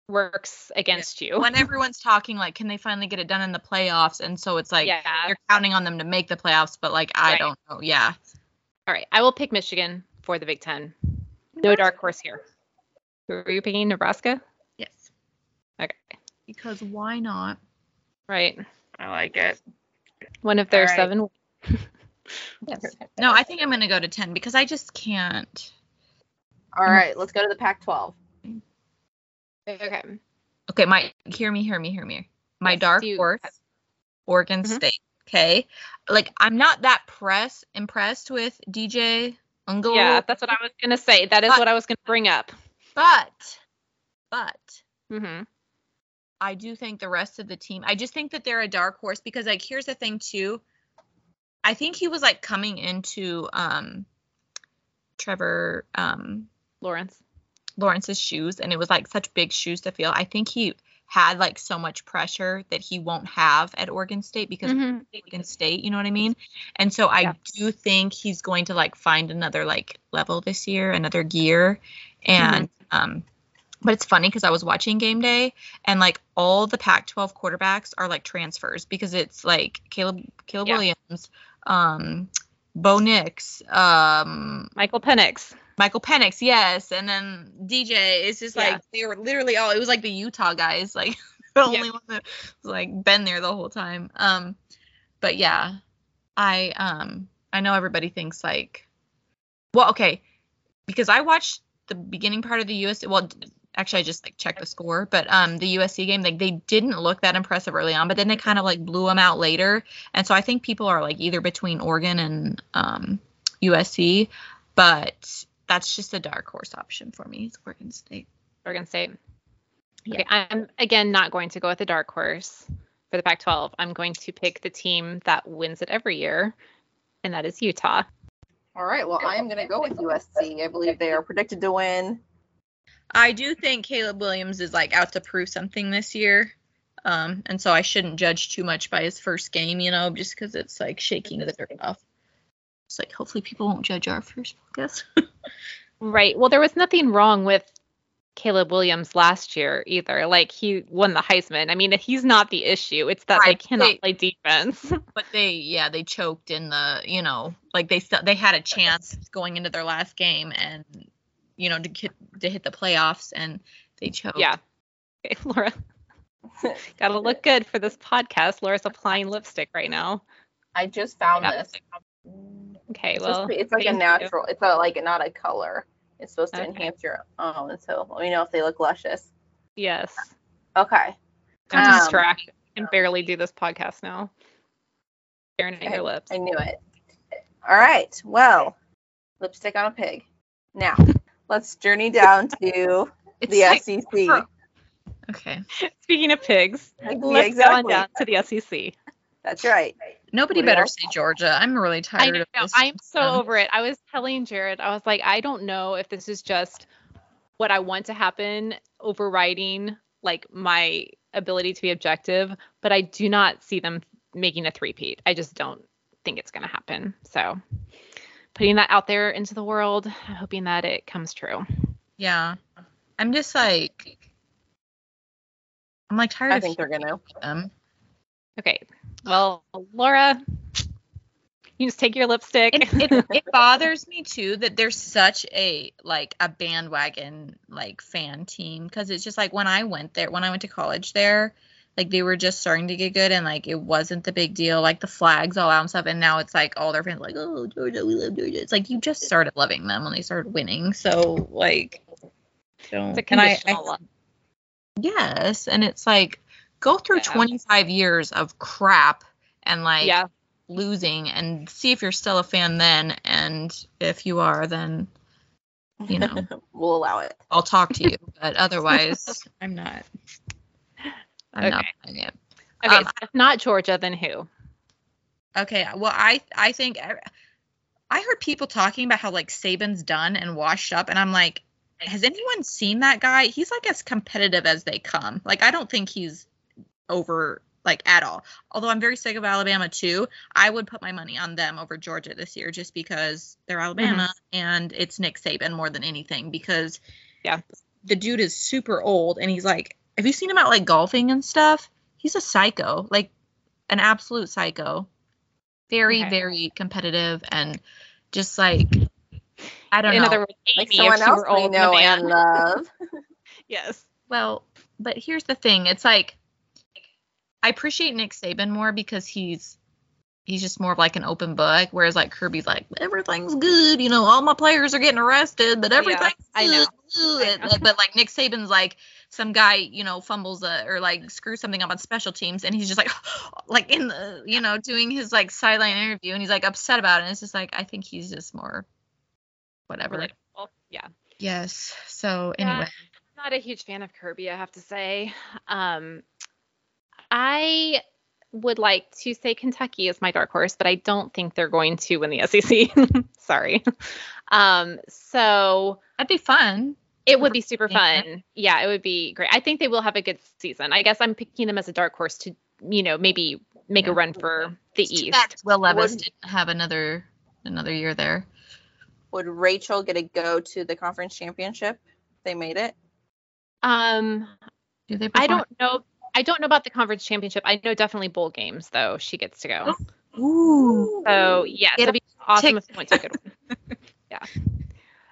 works 0.08 0.70
against 0.76 1.20
you. 1.22 1.40
when 1.40 1.54
everyone's 1.56 1.98
talking 1.98 2.36
like 2.36 2.54
can 2.54 2.68
they 2.68 2.76
finally 2.76 3.06
get 3.06 3.18
it 3.20 3.26
done 3.26 3.40
in 3.40 3.52
the 3.52 3.58
playoffs 3.58 4.20
and 4.20 4.38
so 4.38 4.58
it's 4.58 4.70
like 4.70 4.86
yeah. 4.86 5.00
you're 5.28 5.38
counting 5.48 5.72
on 5.72 5.82
them 5.82 5.96
to 5.98 6.04
make 6.04 6.28
the 6.28 6.36
playoffs 6.36 6.76
but 6.78 6.92
like 6.92 7.10
i 7.14 7.32
Right. 7.32 7.38
don't 7.38 7.58
know 7.70 7.80
yeah 7.80 8.12
All 8.86 8.92
right, 8.92 9.06
I 9.10 9.22
will 9.22 9.32
pick 9.32 9.50
Michigan 9.50 10.04
for 10.20 10.38
the 10.38 10.44
Big 10.44 10.60
Ten. 10.60 10.92
No 11.54 11.74
dark 11.74 11.96
horse 11.96 12.20
here. 12.20 12.42
Who 13.28 13.34
are 13.34 13.50
you 13.50 13.62
picking? 13.62 13.88
Nebraska. 13.88 14.42
yes 14.76 15.10
Okay. 15.80 15.96
because 16.46 16.82
why 16.82 17.18
not 17.18 17.56
Right. 18.28 18.58
i 18.98 19.08
like 19.10 19.36
it 19.36 19.60
One 20.42 20.58
of 20.58 20.70
their 20.70 20.82
All 20.82 20.86
right. 20.88 20.96
seven. 20.96 21.28
yes 22.66 22.96
no 23.18 23.32
i 23.32 23.42
think 23.42 23.60
i'm 23.62 23.70
gonna 23.70 23.88
go 23.88 24.00
to 24.00 24.08
10 24.08 24.32
because 24.32 24.54
i 24.54 24.64
just 24.64 24.94
can't 24.94 25.72
All 26.76 26.86
right, 26.86 27.16
let's 27.16 27.30
go 27.32 27.42
to 27.42 27.48
the 27.48 27.54
Pac 27.56 27.82
12. 27.84 28.14
Okay. 29.68 30.02
okay 30.70 30.84
my 30.86 31.12
hear 31.24 31.50
me 31.52 31.62
hear 31.62 31.78
me 31.78 31.90
hear 31.90 32.04
me 32.04 32.28
my 32.60 32.72
Yes, 32.72 32.80
dark 32.80 33.02
do 33.02 33.08
you- 33.08 33.16
horse 33.16 33.40
oregon 34.26 34.62
Mhm. 34.62 34.74
state 34.74 35.00
okay 35.28 35.66
like 36.08 36.30
i'm 36.38 36.56
not 36.56 36.82
that 36.82 37.02
press 37.06 37.64
impressed 37.74 38.30
with 38.30 38.58
dj 38.70 39.36
Uiagalelei, 39.68 39.94
Yeah, 39.96 40.20
that's 40.26 40.42
what 40.42 40.50
I 40.50 40.58
was 40.60 40.72
gonna 40.82 40.98
say. 40.98 41.24
That 41.24 41.42
is 41.42 41.48
But- 41.48 41.58
what 41.58 41.68
I 41.68 41.72
was 41.72 41.86
gonna 41.86 41.96
bring 42.04 42.28
up. 42.28 42.52
but 42.94 43.58
but 44.30 44.82
Mm-hmm. 45.10 45.44
I 46.44 46.54
do 46.54 46.76
think 46.76 47.00
the 47.00 47.08
rest 47.08 47.38
of 47.38 47.48
the 47.48 47.56
team, 47.56 47.84
I 47.86 47.94
just 47.94 48.12
think 48.12 48.32
that 48.32 48.44
they're 48.44 48.60
a 48.60 48.68
dark 48.68 49.00
horse 49.00 49.20
because 49.20 49.46
like 49.46 49.62
here's 49.62 49.86
the 49.86 49.94
thing 49.94 50.18
too. 50.18 50.60
I 51.64 51.72
think 51.72 51.96
he 51.96 52.08
was 52.08 52.20
like 52.20 52.42
coming 52.42 52.76
into 52.76 53.48
um 53.52 54.04
Trevor 55.16 55.86
um 55.94 56.48
Lawrence. 56.82 57.16
Lawrence's 57.78 58.20
shoes 58.20 58.60
and 58.60 58.72
it 58.74 58.78
was 58.78 58.90
like 58.90 59.08
such 59.08 59.32
big 59.32 59.52
shoes 59.52 59.80
to 59.82 59.90
fill. 59.90 60.12
I 60.14 60.24
think 60.24 60.48
he 60.48 60.74
had 61.06 61.38
like 61.38 61.58
so 61.58 61.78
much 61.78 62.04
pressure 62.04 62.62
that 62.70 62.80
he 62.82 62.98
won't 62.98 63.26
have 63.28 63.74
at 63.78 63.88
Oregon 63.88 64.22
State 64.22 64.50
because 64.50 64.70
Mhm. 64.70 65.06
Oregon 65.14 65.44
State, 65.44 65.82
you 65.82 65.90
know 65.90 65.96
what 65.96 66.06
I 66.06 66.10
mean? 66.10 66.36
And 66.76 66.92
so 66.92 67.08
I 67.08 67.20
Yeah. 67.20 67.32
do 67.54 67.72
think 67.72 68.12
he's 68.12 68.42
going 68.42 68.66
to 68.66 68.74
like 68.74 68.96
find 68.96 69.30
another 69.30 69.64
like 69.64 69.98
level 70.12 70.42
this 70.42 70.68
year, 70.68 70.92
another 70.92 71.22
gear. 71.22 71.80
And 72.26 72.68
um 72.90 73.24
but 73.84 73.92
it's 73.92 74.04
funny 74.04 74.28
because 74.28 74.44
I 74.44 74.50
was 74.50 74.64
watching 74.64 74.98
game 74.98 75.20
day 75.20 75.52
and 75.84 76.00
like 76.00 76.20
all 76.36 76.66
the 76.66 76.78
Pac-12 76.78 77.34
quarterbacks 77.34 77.92
are 77.98 78.08
like 78.08 78.24
transfers 78.24 78.84
because 78.86 79.14
it's 79.14 79.44
like 79.44 79.80
Caleb 79.90 80.22
Caleb 80.46 80.68
Yeah. 80.68 80.74
Williams, 80.78 81.30
um 81.66 82.28
Bo 82.74 82.98
Nix, 82.98 83.62
um 83.68 84.68
Michael 84.74 85.00
Penix. 85.00 85.54
Michael 85.76 86.00
Penix, 86.00 86.40
yes, 86.40 86.92
and 86.92 87.08
then 87.08 87.52
DJ. 87.66 88.28
It's 88.28 88.38
just 88.40 88.56
Yeah. 88.56 88.70
like 88.70 88.82
they 88.92 89.04
were 89.06 89.16
literally 89.16 89.56
all. 89.56 89.70
It 89.70 89.78
was 89.78 89.88
like 89.88 90.02
the 90.02 90.10
Utah 90.10 90.54
guys, 90.54 90.94
like 90.94 91.16
the 91.54 91.62
Yeah. 91.62 91.78
only 91.78 91.90
one 91.90 92.00
that 92.08 92.24
was 92.62 92.70
like 92.72 93.04
been 93.04 93.24
there 93.24 93.40
the 93.40 93.54
whole 93.54 93.68
time. 93.70 94.10
Um, 94.16 94.56
but 95.20 95.36
yeah, 95.36 95.74
I 96.36 96.72
um 96.76 97.28
I 97.52 97.60
know 97.60 97.74
everybody 97.74 98.08
thinks 98.08 98.42
like, 98.42 98.86
well, 99.74 99.90
okay, 99.90 100.22
because 100.86 101.08
I 101.08 101.20
watched 101.22 101.60
the 101.88 101.94
beginning 101.96 102.42
part 102.42 102.60
of 102.60 102.66
the 102.66 102.74
US. 102.86 103.06
Well, 103.06 103.28
actually, 103.76 104.00
I 104.00 104.02
just 104.02 104.24
like 104.24 104.36
checked 104.36 104.60
the 104.60 104.66
score, 104.66 105.06
but 105.06 105.26
um 105.32 105.58
the 105.58 105.76
USC 105.76 106.06
game, 106.06 106.22
like 106.22 106.38
they 106.38 106.52
didn't 106.52 106.98
look 106.98 107.20
that 107.22 107.36
impressive 107.36 107.74
early 107.74 107.94
on, 107.94 108.08
but 108.08 108.16
then 108.16 108.28
they 108.28 108.36
kind 108.36 108.58
of 108.58 108.64
like 108.64 108.84
blew 108.84 109.06
them 109.06 109.18
out 109.18 109.38
later, 109.38 109.84
and 110.12 110.26
so 110.26 110.34
I 110.34 110.40
think 110.40 110.62
people 110.62 110.86
are 110.86 111.02
like 111.02 111.20
either 111.20 111.40
between 111.40 111.80
Oregon 111.80 112.18
and 112.18 112.62
um 112.74 113.20
USC, 113.62 114.28
but 114.74 115.44
that's 115.66 115.96
just 115.96 116.14
a 116.14 116.20
dark 116.20 116.46
horse 116.48 116.74
option 116.74 117.10
for 117.12 117.26
me. 117.26 117.46
It's 117.46 117.58
Oregon 117.64 117.90
State. 117.90 118.28
Oregon 118.66 118.86
State. 118.86 119.12
Yeah. 120.04 120.20
Okay, 120.20 120.26
I'm 120.28 120.68
again 120.78 121.12
not 121.12 121.30
going 121.30 121.48
to 121.50 121.60
go 121.60 121.68
with 121.68 121.78
the 121.78 121.86
dark 121.86 122.10
horse 122.10 122.66
for 123.10 123.16
the 123.16 123.22
Pac-12. 123.22 123.72
I'm 123.78 123.92
going 123.92 124.12
to 124.14 124.32
pick 124.32 124.60
the 124.60 124.70
team 124.70 125.20
that 125.24 125.48
wins 125.48 125.82
it 125.82 125.88
every 125.88 126.18
year, 126.18 126.54
and 127.22 127.32
that 127.32 127.46
is 127.46 127.62
Utah. 127.62 128.02
All 128.76 128.84
right, 128.84 129.08
well, 129.08 129.20
I 129.24 129.36
am 129.36 129.46
going 129.46 129.58
to 129.58 129.66
go 129.66 129.80
with 129.80 129.92
USC. 129.92 130.64
I 130.64 130.68
believe 130.68 130.98
they 130.98 131.12
are 131.12 131.22
predicted 131.22 131.60
to 131.60 131.72
win. 131.72 132.18
I 133.10 133.32
do 133.32 133.54
think 133.54 133.86
Caleb 133.86 134.20
Williams 134.20 134.60
is 134.60 134.72
like 134.72 134.92
out 134.94 135.12
to 135.12 135.20
prove 135.20 135.48
something 135.48 135.90
this 135.90 136.14
year. 136.14 136.52
Um, 137.04 137.42
and 137.46 137.60
so 137.60 137.72
I 137.72 137.82
shouldn't 137.82 138.16
judge 138.16 138.54
too 138.54 138.64
much 138.64 138.90
by 138.90 139.02
his 139.02 139.18
first 139.18 139.52
game, 139.52 139.78
you 139.80 139.90
know, 139.90 140.10
just 140.10 140.34
because 140.34 140.54
it's 140.54 140.80
like 140.80 141.00
shaking 141.00 141.40
the 141.40 141.52
dirt 141.52 141.72
off. 141.80 142.02
It's 142.86 142.98
like 142.98 143.12
hopefully 143.12 143.42
people 143.42 143.66
won't 143.66 143.82
judge 143.82 144.08
our 144.08 144.22
first 144.22 144.56
podcast. 144.76 145.04
Right. 146.00 146.38
Well, 146.38 146.50
there 146.50 146.60
was 146.60 146.76
nothing 146.76 147.12
wrong 147.12 147.44
with 147.44 147.64
Caleb 148.34 148.70
Williams 148.70 149.14
last 149.14 149.56
year 149.56 149.82
either. 149.86 150.26
Like 150.26 150.52
he 150.52 150.84
won 150.90 151.14
the 151.14 151.20
Heisman. 151.20 151.70
I 151.70 151.76
mean, 151.76 151.92
he's 151.92 152.24
not 152.24 152.50
the 152.50 152.64
issue. 152.64 153.08
It's 153.08 153.24
that 153.24 153.40
they 153.44 153.54
cannot 153.54 153.86
they- 154.02 154.12
play 154.12 154.12
defense. 154.12 154.92
but 155.14 155.24
they, 155.32 155.52
yeah, 155.52 155.88
they 155.88 156.02
choked 156.02 156.50
in 156.50 156.68
the, 156.68 157.00
you 157.06 157.22
know, 157.22 157.54
like 157.72 157.88
they 157.88 158.02
they 158.22 158.34
had 158.34 158.54
a 158.54 158.60
chance 158.60 159.14
going 159.30 159.56
into 159.56 159.70
their 159.70 159.84
last 159.84 160.16
game 160.16 160.52
and, 160.54 160.84
you 161.56 161.68
know, 161.70 161.78
to 161.78 161.88
get 161.88 162.12
to 162.40 162.48
hit 162.50 162.62
the 162.62 162.70
playoffs 162.70 163.32
and 163.34 163.60
they 164.00 164.10
choked. 164.10 164.38
yeah. 164.38 164.56
Okay, 165.26 165.36
Laura. 165.44 165.72
Gotta 166.98 167.18
look 167.18 167.42
good 167.42 167.66
for 167.66 167.78
this 167.78 167.96
podcast. 167.96 168.62
Laura's 168.62 168.82
applying 168.84 169.28
lipstick 169.28 169.70
right 169.74 169.90
now. 169.90 170.22
I 170.74 170.86
just 170.86 171.18
found 171.18 171.44
Yeah. 171.44 171.62
this. 171.62 171.72
Okay, 172.90 173.14
It's, 173.14 173.24
well, 173.24 173.34
supposed 173.34 173.50
to 173.52 173.60
it's 173.60 173.72
like 173.72 173.82
a 173.82 173.84
thank 173.86 173.94
you. 173.94 173.98
natural. 173.98 174.44
It's 174.46 174.60
a, 174.62 174.76
like 174.76 175.00
not 175.02 175.26
a 175.26 175.30
color. 175.30 175.86
It's 176.20 176.32
supposed 176.32 176.54
to 176.54 176.60
Okay. 176.60 176.70
enhance 176.70 177.02
your 177.02 177.24
own. 177.38 177.78
So 177.80 178.06
let 178.10 178.22
me 178.22 178.30
know 178.30 178.42
if 178.42 178.50
they 178.50 178.62
look 178.62 178.78
luscious. 178.80 179.32
Yes. 179.76 180.14
Okay. 180.76 181.16
I'm 181.72 181.86
Um, 181.86 182.00
distracted. 182.00 182.50
I 182.76 182.80
can 182.80 182.88
barely 182.92 183.22
do 183.22 183.36
this 183.36 183.52
podcast 183.52 184.02
now. 184.02 184.30
Staring 185.58 185.74
at 185.76 185.82
Okay, 185.82 185.94
your 185.94 186.02
lips. 186.02 186.30
I 186.32 186.36
knew 186.38 186.56
it. 186.58 186.80
All 187.68 187.76
right. 187.76 188.20
Well, 188.24 188.76
lipstick 189.40 189.76
on 189.76 189.86
a 189.86 189.90
pig. 189.90 190.24
Now, 190.74 190.96
let's 191.48 191.76
journey 191.76 192.10
down 192.10 192.48
to 192.48 193.10
the 193.48 193.60
like- 193.62 193.82
SEC. 193.82 194.46
Okay. 195.30 195.62
Speaking 196.02 196.32
of 196.32 196.42
pigs, 196.42 196.92
Yeah, 197.02 197.12
let's 197.20 197.56
go 197.56 197.62
on 197.64 197.86
down 197.86 198.08
to 198.18 198.24
the 198.24 198.42
SEC. 198.42 198.92
That's 199.42 199.64
right. 199.64 199.96
Nobody 200.32 200.60
What 200.60 200.66
better 200.66 200.86
say 200.86 201.04
Georgia. 201.12 201.56
I'm 201.60 201.74
really 201.74 201.98
I 201.98 202.00
tired 202.00 202.34
know. 202.34 202.40
of 202.42 202.46
this. 202.60 202.72
I'm 202.74 202.96
so 203.02 203.20
um, 203.20 203.40
over 203.40 203.56
it. 203.56 203.68
I 203.72 203.82
was 203.82 203.96
telling 204.10 204.44
Jared, 204.46 204.80
I 204.80 204.90
was 204.92 205.02
like, 205.06 205.20
I 205.24 205.40
don't 205.40 205.62
know 205.64 205.94
if 205.94 206.08
this 206.08 206.28
is 206.28 206.42
just 206.42 206.86
what 207.56 207.70
I 207.70 207.78
want 207.78 208.06
to 208.06 208.12
happen, 208.14 208.74
overriding 209.00 209.96
like 210.22 210.46
my 210.52 211.06
ability 211.34 211.72
to 211.74 211.82
be 211.82 211.90
objective, 211.90 212.54
but 212.80 212.90
I 212.92 213.02
do 213.02 213.28
not 213.28 213.62
see 213.62 213.80
them 213.80 214.02
making 214.34 214.66
a 214.66 214.70
three-peat. 214.70 215.22
I 215.24 215.34
just 215.34 215.54
don't 215.54 215.84
think 216.24 216.38
it's 216.38 216.50
going 216.50 216.62
to 216.64 216.68
happen. 216.68 217.14
So, 217.24 217.58
putting 218.54 218.76
that 218.76 218.90
out 218.90 219.06
there 219.06 219.30
into 219.30 219.54
the 219.54 219.64
world, 219.64 220.06
hoping 220.06 220.64
that 220.64 220.84
it 220.84 221.06
comes 221.06 221.34
true. 221.34 221.66
Yeah. 222.16 222.54
I'm 223.18 223.32
just 223.32 223.54
like 223.54 224.18
I'm 226.10 226.16
like 226.16 226.30
tired 226.30 226.52
I 226.52 226.56
of 226.56 226.62
think 226.62 226.76
they're 226.76 226.88
gonna. 226.88 227.20
them. 227.42 227.70
Okay. 228.58 228.80
Well, 229.24 229.64
Laura, 229.92 230.40
you 231.78 231.86
just 231.88 231.98
take 231.98 232.14
your 232.14 232.26
lipstick. 232.26 232.74
It, 232.74 233.12
it, 233.12 233.24
it 233.30 233.44
bothers 233.52 234.06
me 234.06 234.22
too 234.22 234.56
that 234.58 234.76
there's 234.76 234.96
such 234.96 235.44
a 235.52 235.92
like 236.02 236.34
a 236.38 236.48
bandwagon 236.48 237.56
like 237.68 238.00
fan 238.00 238.44
team 238.46 238.84
because 238.84 239.10
it's 239.10 239.24
just 239.24 239.38
like 239.38 239.52
when 239.52 239.66
I 239.66 239.84
went 239.84 240.14
there 240.14 240.30
when 240.30 240.44
I 240.44 240.50
went 240.50 240.62
to 240.62 240.68
college 240.68 241.12
there 241.12 241.54
like 241.96 242.10
they 242.10 242.22
were 242.22 242.36
just 242.36 242.60
starting 242.60 242.88
to 242.88 242.96
get 242.96 243.14
good 243.14 243.32
and 243.32 243.44
like 243.44 243.66
it 243.66 243.80
wasn't 243.80 244.24
the 244.24 244.32
big 244.32 244.54
deal 244.54 244.80
like 244.82 245.00
the 245.00 245.06
flags 245.06 245.56
all 245.56 245.70
out 245.70 245.80
and 245.80 245.90
stuff 245.90 246.06
and 246.06 246.20
now 246.20 246.38
it's 246.38 246.54
like 246.54 246.74
all 246.76 246.92
their 246.92 247.04
fans 247.04 247.20
like 247.20 247.36
oh 247.36 247.66
Georgia 247.66 248.04
we 248.04 248.14
love 248.14 248.36
Georgia 248.36 248.60
it's 248.60 248.72
like 248.72 248.90
you 248.90 249.00
just 249.00 249.22
started 249.22 249.52
loving 249.56 249.86
them 249.86 250.04
when 250.04 250.12
they 250.12 250.22
started 250.22 250.52
winning 250.52 250.92
so 250.92 251.48
like 251.50 252.02
don't 252.90 253.16
it's 253.18 253.64
I- 253.66 253.72
I- 253.72 253.96
yes 255.00 255.68
and 255.68 255.84
it's 255.84 256.06
like 256.06 256.40
go 256.80 256.98
through 256.98 257.16
Yeah. 257.16 257.32
25 257.32 257.88
years 257.88 258.32
of 258.32 258.58
crap 258.58 259.24
and 259.62 259.84
like 259.84 260.06
yeah. 260.06 260.26
losing 260.68 261.30
and 261.30 261.68
see 261.68 261.92
if 261.92 262.02
you're 262.02 262.12
still 262.12 262.38
a 262.38 262.44
fan 262.44 262.78
then 262.78 263.16
and 263.24 263.86
if 264.00 264.26
you 264.26 264.40
are 264.40 264.66
then 264.66 265.06
you 266.06 266.18
know 266.18 266.46
we'll 266.72 266.96
allow 266.96 267.20
it. 267.20 267.34
i'll 267.50 267.62
talk 267.62 267.92
to 267.94 268.04
you 268.04 268.16
but 268.40 268.56
otherwise 268.56 269.42
i'm 269.60 269.74
not 269.74 270.04
i'm 271.54 271.70
not 271.70 271.80
Okay. 271.80 271.88
buying 272.04 272.16
it 272.18 272.34
Okay. 272.84 272.96
Um, 272.96 273.04
so 273.04 273.10
if 273.22 273.30
not 273.32 273.58
Georgia, 273.58 273.96
then 273.98 274.12
who? 274.12 274.46
okay 275.56 275.86
well 275.96 276.12
i 276.14 276.40
i 276.56 276.72
think 276.72 276.98
I, 276.98 277.14
I 278.10 278.20
heard 278.20 278.40
people 278.40 278.66
talking 278.66 279.06
about 279.06 279.20
how 279.20 279.30
like 279.30 279.48
saban's 279.50 280.02
done 280.02 280.36
and 280.36 280.56
washed 280.56 280.92
up 280.92 281.08
and 281.08 281.18
i'm 281.18 281.32
like 281.32 281.62
has 282.00 282.24
anyone 282.24 282.64
seen 282.64 283.00
that 283.00 283.20
guy 283.20 283.46
he's 283.46 283.70
like 283.70 283.88
as 283.88 284.02
competitive 284.02 284.66
as 284.66 284.84
they 284.84 284.98
come 284.98 285.40
like 285.44 285.62
i 285.62 285.70
don't 285.70 285.88
think 285.88 286.08
he's 286.08 286.46
over 287.08 287.62
like 287.84 288.02
at 288.06 288.24
all 288.24 288.44
although 288.72 288.88
i'm 288.88 289.00
very 289.00 289.16
sick 289.16 289.36
of 289.36 289.44
alabama 289.44 289.88
too 289.88 290.26
i 290.56 290.68
would 290.68 290.86
put 290.88 291.00
my 291.00 291.12
money 291.12 291.38
on 291.38 291.54
them 291.54 291.78
over 291.78 291.96
georgia 291.96 292.34
this 292.34 292.56
year 292.56 292.72
just 292.72 292.94
because 292.94 293.56
they're 293.68 293.78
alabama 293.80 294.28
and 294.52 294.92
it's 294.92 295.20
nick 295.20 295.40
saban 295.40 295.72
more 295.72 295.88
than 295.88 296.02
anything 296.02 296.50
because 296.50 296.98
Yeah. 297.44 297.60
the 298.02 298.16
dude 298.16 298.40
is 298.40 298.56
super 298.56 299.00
old 299.00 299.38
and 299.38 299.50
he's 299.50 299.64
like 299.64 299.96
have 300.16 300.26
you 300.26 300.32
seen 300.32 300.50
him 300.50 300.58
out 300.58 300.68
like 300.68 300.84
golfing 300.84 301.30
and 301.30 301.44
stuff 301.44 301.90
he's 302.18 302.34
a 302.34 302.40
psycho 302.40 303.06
like 303.10 303.30
an 303.90 304.00
absolute 304.00 304.48
psycho 304.48 305.06
very 305.90 306.20
Okay. 306.20 306.30
very 306.30 306.72
competitive 306.74 307.42
and 307.50 307.80
just 308.32 308.58
like 308.58 308.88
i 309.92 310.00
don't 310.02 310.14
In 310.14 310.22
know 310.22 310.28
other 310.28 310.38
words, 310.40 310.52
Like 310.76 310.92
someone 310.92 311.14
if 311.14 311.26
else 311.26 311.38
were 311.38 311.54
we 311.54 311.62
old 311.62 311.66
in 311.66 311.72
the 311.72 311.78
know 311.78 311.96
and 311.96 312.22
love. 312.22 312.86
Yes. 313.68 314.04
Well, 314.28 314.64
but 314.98 315.16
here's 315.18 315.44
the 315.44 315.54
thing. 315.54 315.86
It's 315.86 316.04
like 316.04 316.36
I 317.62 317.68
appreciate 317.68 318.14
Nick 318.14 318.32
Saban 318.32 318.70
more 318.70 318.92
because 318.92 319.26
he's 319.26 319.78
he's 320.44 320.60
just 320.60 320.80
more 320.80 320.92
of 320.92 320.98
like 320.98 321.16
an 321.16 321.24
open 321.24 321.54
book, 321.54 321.88
whereas 321.92 322.14
like 322.16 322.30
Kirby's 322.30 322.66
like 322.66 322.86
everything's 323.00 323.54
good, 323.54 324.00
you 324.00 324.10
know, 324.10 324.24
all 324.24 324.42
my 324.42 324.54
players 324.54 324.94
are 324.94 324.98
getting 324.98 325.18
arrested, 325.18 325.80
but 325.80 325.92
everything's 325.92 326.34
I 326.54 326.66
know. 326.66 326.84
good. 327.14 327.60
I 327.62 327.66
know. 327.66 327.76
But 327.80 327.96
like 327.98 328.14
Nick 328.16 328.28
Saban's 328.28 328.70
like 328.70 328.96
some 329.34 329.52
guy, 329.52 329.74
you 329.74 330.04
know, 330.04 330.20
fumbles 330.20 330.62
a, 330.62 330.84
or 330.86 331.00
like 331.00 331.30
screws 331.30 331.60
something 331.60 331.82
up 331.82 331.90
on 331.90 331.98
special 331.98 332.32
teams, 332.32 332.64
and 332.64 332.74
he's 332.74 332.88
just 332.88 332.98
like 332.98 333.10
like 333.68 333.90
in 333.90 334.08
the 334.08 334.42
you 334.46 334.60
know 334.60 334.78
doing 334.78 335.10
his 335.10 335.32
like 335.32 335.50
sideline 335.50 335.96
interview, 335.96 336.32
and 336.32 336.40
he's 336.40 336.50
like 336.50 336.64
upset 336.64 336.98
about 336.98 337.20
it. 337.20 337.24
And 337.24 337.32
it's 337.32 337.40
just 337.40 337.54
like 337.54 337.70
I 337.72 337.84
think 337.84 338.04
he's 338.04 338.30
just 338.30 338.54
more 338.54 338.86
whatever. 339.86 340.16
Relatable. 340.16 340.68
Yeah. 340.90 341.06
Yes. 341.38 341.94
So 342.06 342.54
Yeah. 342.58 342.70
anyway. 342.70 342.88
Not 343.36 343.52
a 343.52 343.58
huge 343.58 343.84
fan 343.84 344.02
of 344.02 344.14
Kirby, 344.14 344.48
I 344.48 344.56
have 344.56 344.70
to 344.72 344.80
say. 344.80 345.34
Um, 345.66 346.22
I 347.30 348.00
would 348.52 348.78
like 348.78 349.10
to 349.22 349.34
say 349.34 349.54
Kentucky 349.54 350.06
is 350.08 350.22
my 350.22 350.30
dark 350.30 350.50
horse, 350.52 350.76
but 350.76 350.86
I 350.86 350.94
don't 350.94 351.34
think 351.34 351.54
they're 351.54 351.68
going 351.68 351.96
to 351.96 352.18
win 352.18 352.30
the 352.30 352.46
SEC. 352.46 353.24
Sorry. 353.40 353.82
Um, 354.52 355.00
so 355.08 356.00
That'd 356.16 356.28
be 356.28 356.38
fun. 356.38 356.94
It 357.26 357.40
would 357.40 357.52
be 357.52 357.60
super 357.60 357.88
fun. 357.88 358.42
Yeah, 358.54 358.80
it 358.82 358.86
would 358.86 359.02
be 359.02 359.32
great. 359.32 359.48
I 359.52 359.60
think 359.60 359.80
they 359.80 359.88
will 359.88 360.02
have 360.02 360.16
a 360.16 360.22
good 360.22 360.38
season. 360.58 360.92
I 360.92 361.02
guess 361.02 361.18
I'm 361.20 361.34
picking 361.34 361.66
them 361.66 361.78
as 361.78 361.88
a 361.88 361.92
dark 361.92 362.14
horse 362.14 362.38
to, 362.38 362.54
you 362.88 363.02
know, 363.02 363.16
maybe 363.18 363.60
make 363.88 364.06
Yeah. 364.06 364.12
a 364.12 364.14
run 364.14 364.32
for 364.32 364.76
the 364.94 365.02
It's 365.02 365.10
too 365.20 365.26
East. 365.26 365.32
bad 365.32 365.54
Will 365.64 365.78
Levis 365.78 366.12
Would- 366.12 366.20
didn't 366.20 366.44
have 366.50 366.68
another 366.68 367.24
another 367.64 367.92
year 367.92 368.14
there. 368.14 368.46
Would 369.32 369.46
Rachel 369.46 370.02
get 370.02 370.16
a 370.16 370.22
go 370.22 370.60
to 370.60 370.84
the 370.84 370.94
conference 370.96 371.36
championship? 371.36 371.98
if 372.06 372.44
They 372.44 372.54
made 372.54 372.76
it. 372.76 372.94
Um, 373.82 374.46
Do 375.08 375.18
they? 375.18 375.30
I 375.34 375.46
don't 375.46 375.66
know. 375.80 376.04
I 376.34 376.42
don't 376.42 376.60
know 376.60 376.66
about 376.66 376.84
the 376.84 376.90
conference 376.90 377.24
championship. 377.24 377.62
I 377.66 377.80
know 377.84 377.94
definitely 377.94 378.28
bowl 378.28 378.50
games 378.50 378.88
though. 378.90 379.18
She 379.18 379.36
gets 379.36 379.60
to 379.60 379.68
go. 379.68 379.94
Ooh. 380.38 381.22
So 381.26 381.64
yeah, 381.64 381.90
Get 381.96 382.02
it'd 382.08 382.12
be 382.14 382.22
awesome 382.46 382.74
tick- 382.74 382.84
if 382.90 382.96
went 382.96 383.08
to 383.10 383.14
a 383.16 383.18
good 383.18 383.32
one. 383.42 383.96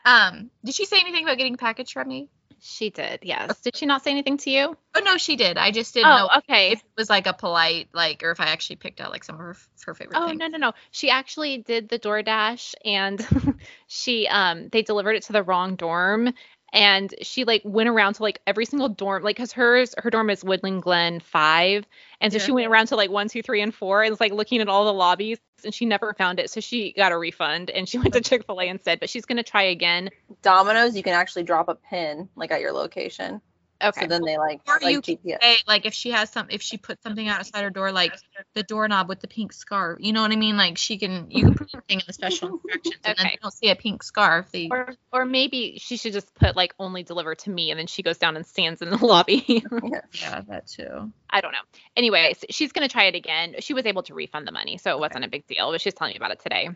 Um. 0.04 0.50
Did 0.64 0.74
she 0.74 0.84
say 0.84 0.98
anything 1.00 1.24
about 1.24 1.38
getting 1.38 1.54
a 1.54 1.58
package 1.58 1.92
from 1.92 2.08
me? 2.08 2.28
She 2.64 2.90
did, 2.90 3.20
yes. 3.22 3.60
Did 3.62 3.76
she 3.76 3.86
not 3.86 4.04
say 4.04 4.12
anything 4.12 4.36
to 4.38 4.50
you? 4.50 4.76
Oh 4.94 5.00
no, 5.00 5.16
she 5.16 5.34
did. 5.34 5.58
I 5.58 5.72
just 5.72 5.94
didn't 5.94 6.12
Oh, 6.12 6.16
know 6.16 6.30
okay. 6.38 6.70
if 6.72 6.78
it 6.78 6.84
was 6.96 7.10
like 7.10 7.26
a 7.26 7.32
polite 7.32 7.88
like, 7.92 8.22
or 8.22 8.30
if 8.30 8.38
I 8.38 8.46
actually 8.46 8.76
picked 8.76 9.00
out 9.00 9.10
like 9.10 9.24
some 9.24 9.34
of 9.34 9.40
her 9.40 9.56
her 9.84 9.94
favorite 9.94 10.18
Oh 10.18 10.28
things. 10.28 10.38
no 10.38 10.46
no 10.46 10.58
no. 10.58 10.72
She 10.92 11.10
actually 11.10 11.58
did 11.58 11.88
the 11.88 11.98
DoorDash 11.98 12.74
and 12.84 13.26
she 13.88 14.28
um 14.28 14.68
they 14.68 14.82
delivered 14.82 15.16
it 15.16 15.24
to 15.24 15.32
the 15.32 15.42
wrong 15.42 15.74
dorm 15.74 16.32
and 16.72 17.14
she 17.22 17.44
like 17.44 17.62
went 17.64 17.88
around 17.88 18.14
to 18.14 18.22
like 18.22 18.40
every 18.46 18.64
single 18.64 18.88
dorm 18.88 19.22
like 19.22 19.36
because 19.36 19.52
hers 19.52 19.94
her 19.98 20.10
dorm 20.10 20.30
is 20.30 20.42
Woodland 20.42 20.82
Glen 20.82 21.20
five 21.20 21.86
and 22.20 22.32
so 22.32 22.38
Yeah. 22.38 22.44
she 22.44 22.52
went 22.52 22.66
around 22.66 22.86
to 22.86 22.96
like 22.96 23.10
one 23.10 23.28
two 23.28 23.42
three 23.42 23.60
and 23.60 23.74
four 23.74 24.02
and 24.02 24.10
was 24.10 24.20
like 24.20 24.32
looking 24.32 24.60
at 24.60 24.68
all 24.68 24.84
the 24.84 24.92
lobbies 24.92 25.38
and 25.64 25.74
she 25.74 25.84
never 25.86 26.14
found 26.14 26.40
it 26.40 26.50
so 26.50 26.60
she 26.60 26.92
got 26.92 27.12
a 27.12 27.18
refund 27.18 27.70
and 27.70 27.88
she 27.88 27.98
went 27.98 28.14
to 28.14 28.20
Chick 28.20 28.44
Fil 28.46 28.60
A 28.60 28.66
instead 28.68 29.00
but 29.00 29.10
she's 29.10 29.24
gonna 29.26 29.42
try 29.42 29.62
again. 29.62 30.10
Domino's, 30.42 30.96
you 30.96 31.02
can 31.02 31.12
actually 31.14 31.42
drop 31.44 31.68
a 31.68 31.74
pin 31.74 32.28
like 32.36 32.50
at 32.50 32.60
your 32.60 32.72
location. 32.72 33.40
Okay. 33.82 34.02
So 34.02 34.06
then 34.06 34.22
they 34.22 34.38
like 34.38 34.60
Or 34.66 34.78
like 34.80 34.92
you 34.92 35.00
can 35.02 35.16
GPS. 35.16 35.38
Hey, 35.40 35.56
like 35.66 35.86
if 35.86 35.94
she 35.94 36.10
has 36.10 36.30
some, 36.30 36.46
if 36.50 36.62
she 36.62 36.76
puts 36.76 37.02
something 37.02 37.26
outside 37.28 37.62
her 37.62 37.70
door, 37.70 37.90
like 37.92 38.12
the 38.54 38.62
doorknob 38.62 39.08
with 39.08 39.20
the 39.20 39.28
pink 39.28 39.52
scarf, 39.52 39.98
you 40.00 40.12
know 40.12 40.22
what 40.22 40.30
I 40.32 40.36
mean? 40.36 40.56
Like 40.56 40.78
she 40.78 40.98
can, 40.98 41.30
you 41.30 41.44
can 41.44 41.54
put 41.54 41.70
something 41.70 41.98
in 41.98 42.04
the 42.06 42.12
special 42.12 42.60
instructions, 42.64 43.00
and 43.04 43.16
then 43.18 43.26
Okay. 43.26 43.32
you 43.32 43.38
don't 43.42 43.52
see 43.52 43.70
a 43.70 43.76
pink 43.76 44.02
scarf. 44.02 44.50
They, 44.52 44.68
or 44.70 44.94
or 45.12 45.24
maybe 45.24 45.78
she 45.78 45.96
should 45.96 46.12
just 46.12 46.34
put 46.34 46.56
like 46.56 46.74
only 46.78 47.02
deliver 47.02 47.34
to 47.34 47.50
me 47.50 47.70
and 47.70 47.78
then 47.78 47.86
she 47.86 48.02
goes 48.02 48.18
down 48.18 48.36
and 48.36 48.46
stands 48.46 48.82
in 48.82 48.90
the 48.90 48.96
lobby. 49.04 49.64
yeah, 50.12 50.40
that 50.48 50.66
too. 50.68 51.10
I 51.30 51.40
don't 51.40 51.52
know. 51.52 51.58
Anyways, 51.96 52.44
she's 52.50 52.72
gonna 52.72 52.88
try 52.88 53.04
it 53.04 53.14
again. 53.14 53.56
She 53.60 53.74
was 53.74 53.86
able 53.86 54.02
to 54.04 54.14
refund 54.14 54.46
the 54.46 54.52
money, 54.52 54.78
so 54.78 54.90
it 54.92 55.00
wasn't 55.00 55.24
a 55.24 55.28
big 55.28 55.46
deal. 55.46 55.70
But 55.72 55.80
she's 55.80 55.94
telling 55.94 56.12
me 56.12 56.16
about 56.16 56.30
it 56.30 56.40
today. 56.40 56.68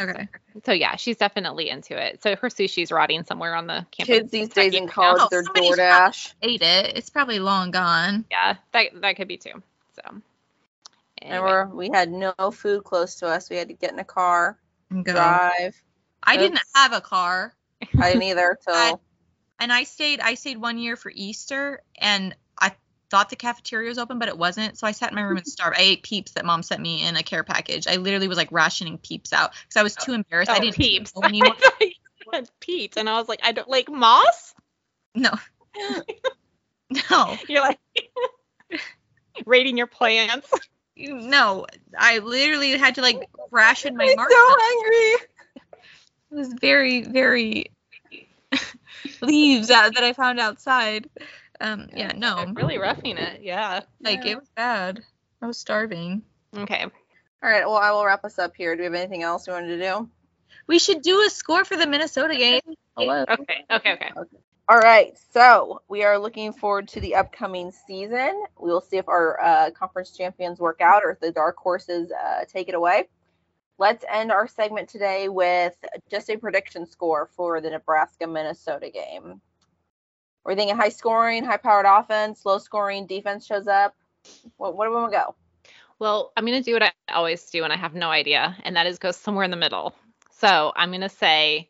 Okay. 0.00 0.28
So 0.64 0.72
yeah, 0.72 0.96
she's 0.96 1.16
definitely 1.16 1.68
into 1.68 1.96
it. 1.96 2.22
So 2.22 2.34
her 2.36 2.48
sushi's 2.48 2.90
rotting 2.90 3.24
somewhere 3.24 3.54
on 3.54 3.66
the 3.66 3.86
campus. 3.90 4.06
Kids 4.18 4.30
these 4.30 4.48
days 4.48 4.74
in 4.74 4.88
Kentucky. 4.88 4.94
college, 4.94 5.22
Oh, 5.22 5.28
they're 5.30 5.44
somebody's 5.44 5.76
DoorDash. 5.78 6.34
Ate 6.42 6.62
it. 6.62 6.96
It's 6.96 7.10
probably 7.10 7.38
long 7.38 7.70
gone. 7.70 8.24
Yeah, 8.30 8.56
that 8.72 9.00
that 9.00 9.16
could 9.16 9.28
be 9.28 9.36
too. 9.36 9.62
So. 9.94 10.02
And 11.18 11.34
Anyway. 11.34 11.50
we're, 11.50 11.66
we 11.66 11.88
had 11.90 12.10
no 12.10 12.32
food 12.52 12.82
close 12.82 13.16
to 13.16 13.26
us. 13.28 13.48
We 13.48 13.56
had 13.56 13.68
to 13.68 13.74
get 13.74 13.92
in 13.92 13.98
a 14.00 14.04
car, 14.04 14.58
And 14.90 15.04
go. 15.04 15.12
drive. 15.12 15.80
I 16.22 16.36
didn't 16.36 16.60
have 16.74 16.92
a 16.92 17.00
car. 17.00 17.54
I 18.00 18.08
didn't 18.12 18.24
either 18.24 18.58
I- 18.66 18.88
till 18.90 19.00
and 19.60 19.72
I 19.72 19.84
stayed 19.84 20.18
I 20.20 20.34
stayed 20.34 20.56
one 20.58 20.78
year 20.78 20.96
for 20.96 21.12
Easter 21.14 21.82
and 21.96 22.32
I 22.32 22.36
thought 23.12 23.28
the 23.28 23.36
cafeteria 23.36 23.90
was 23.90 23.98
open 23.98 24.18
but 24.18 24.28
it 24.28 24.38
wasn't 24.38 24.78
so 24.78 24.86
I 24.86 24.92
sat 24.92 25.10
in 25.10 25.14
my 25.16 25.20
room 25.20 25.36
and 25.36 25.46
starved. 25.46 25.76
I 25.78 25.82
ate 25.82 26.02
peeps 26.02 26.32
that 26.32 26.46
mom 26.46 26.62
sent 26.62 26.80
me 26.80 27.06
in 27.06 27.14
a 27.14 27.22
care 27.22 27.44
package. 27.44 27.86
I 27.86 27.96
literally 27.96 28.26
was 28.26 28.38
like 28.38 28.50
rationing 28.50 28.96
peeps 28.96 29.34
out 29.34 29.52
because 29.52 29.76
I 29.76 29.82
was 29.82 29.94
too 29.94 30.14
embarrassed. 30.14 30.50
Oh, 30.50 30.54
I 30.54 30.56
Oh, 30.56 30.60
didn't 30.62 30.76
peeps. 30.76 31.14
know 31.14 31.22
anyone. 31.26 31.54
I 31.78 31.92
said 32.32 32.50
Pete, 32.58 32.96
and 32.96 33.10
I 33.10 33.18
was 33.18 33.28
like, 33.28 33.40
I 33.42 33.52
don't 33.52 33.68
like 33.68 33.90
moss. 33.90 34.54
No. 35.14 35.30
no. 37.10 37.36
You're 37.48 37.60
like 37.60 37.78
rating 39.44 39.76
your 39.76 39.86
plants. 39.86 40.50
No. 40.96 41.66
I 41.98 42.18
literally 42.18 42.78
had 42.78 42.94
to 42.94 43.02
like 43.02 43.28
ration 43.50 43.94
my 43.94 44.04
I'm 44.04 44.16
so 44.16 44.24
hungry. 44.30 45.26
It 46.30 46.34
was 46.34 46.54
very, 46.54 47.02
very 47.02 47.66
leaves 49.20 49.70
out 49.70 49.94
that 49.94 50.02
I 50.02 50.14
found 50.14 50.40
outside. 50.40 51.10
Um, 51.62 51.88
yeah, 51.94 52.10
no, 52.16 52.44
really 52.54 52.78
roughing 52.78 53.18
it. 53.18 53.42
Yeah. 53.42 53.82
like 54.00 54.26
it 54.26 54.36
was 54.36 54.48
bad. 54.56 55.00
I 55.40 55.46
was 55.46 55.58
starving. 55.58 56.22
Okay. 56.56 56.82
All 56.82 57.50
right. 57.50 57.64
Well, 57.64 57.76
I 57.76 57.92
will 57.92 58.04
wrap 58.04 58.24
us 58.24 58.38
up 58.38 58.56
here. 58.56 58.74
Do 58.74 58.80
we 58.80 58.84
have 58.86 58.94
anything 58.94 59.22
else 59.22 59.46
we 59.46 59.52
wanted 59.52 59.78
to 59.78 59.78
do? 59.78 60.08
We 60.66 60.80
should 60.80 61.02
do 61.02 61.22
a 61.22 61.30
score 61.30 61.64
for 61.64 61.76
the 61.76 61.86
Minnesota 61.86 62.36
game. 62.36 62.60
Hello. 62.96 63.24
Okay, 63.28 63.64
okay, 63.70 63.92
okay. 63.92 64.10
All 64.68 64.78
right. 64.78 65.16
So 65.32 65.82
we 65.88 66.02
are 66.02 66.18
looking 66.18 66.52
forward 66.52 66.88
to 66.88 67.00
the 67.00 67.14
upcoming 67.14 67.70
season. 67.86 68.44
We 68.60 68.70
will 68.70 68.80
see 68.80 68.96
if 68.96 69.08
our 69.08 69.40
uh, 69.40 69.70
conference 69.70 70.10
champions 70.16 70.58
work 70.58 70.80
out 70.80 71.02
or 71.04 71.12
if 71.12 71.20
the 71.20 71.30
dark 71.30 71.56
horses 71.58 72.10
uh, 72.10 72.44
take 72.48 72.68
it 72.68 72.74
away. 72.74 73.08
Let's 73.78 74.04
end 74.12 74.32
our 74.32 74.48
segment 74.48 74.88
today 74.88 75.28
with 75.28 75.76
just 76.10 76.28
a 76.28 76.36
prediction 76.36 76.86
score 76.86 77.28
for 77.36 77.60
the 77.60 77.70
Nebraska 77.70 78.26
Minnesota 78.26 78.90
game. 78.90 79.40
Are 80.44 80.52
we 80.52 80.56
thinking 80.56 80.76
high 80.76 80.88
scoring, 80.88 81.44
high 81.44 81.56
powered 81.56 81.86
offense, 81.86 82.44
low 82.44 82.58
scoring 82.58 83.06
defense 83.06 83.46
shows 83.46 83.66
up? 83.66 83.94
What, 84.56 84.76
what 84.76 84.86
do 84.86 84.90
we 84.90 84.96
want 84.96 85.12
to 85.12 85.18
go? 85.18 85.34
Well, 85.98 86.32
I'm 86.36 86.44
going 86.44 86.60
to 86.60 86.64
do 86.64 86.74
what 86.74 86.82
I 86.82 86.92
always 87.12 87.48
do 87.50 87.64
and 87.64 87.72
I 87.72 87.76
have 87.76 87.94
no 87.94 88.10
idea, 88.10 88.56
and 88.64 88.76
that 88.76 88.86
is 88.86 88.98
go 88.98 89.12
somewhere 89.12 89.44
in 89.44 89.50
the 89.50 89.56
middle. 89.56 89.94
So 90.40 90.72
I'm 90.74 90.90
going 90.90 91.02
to 91.02 91.08
say 91.08 91.68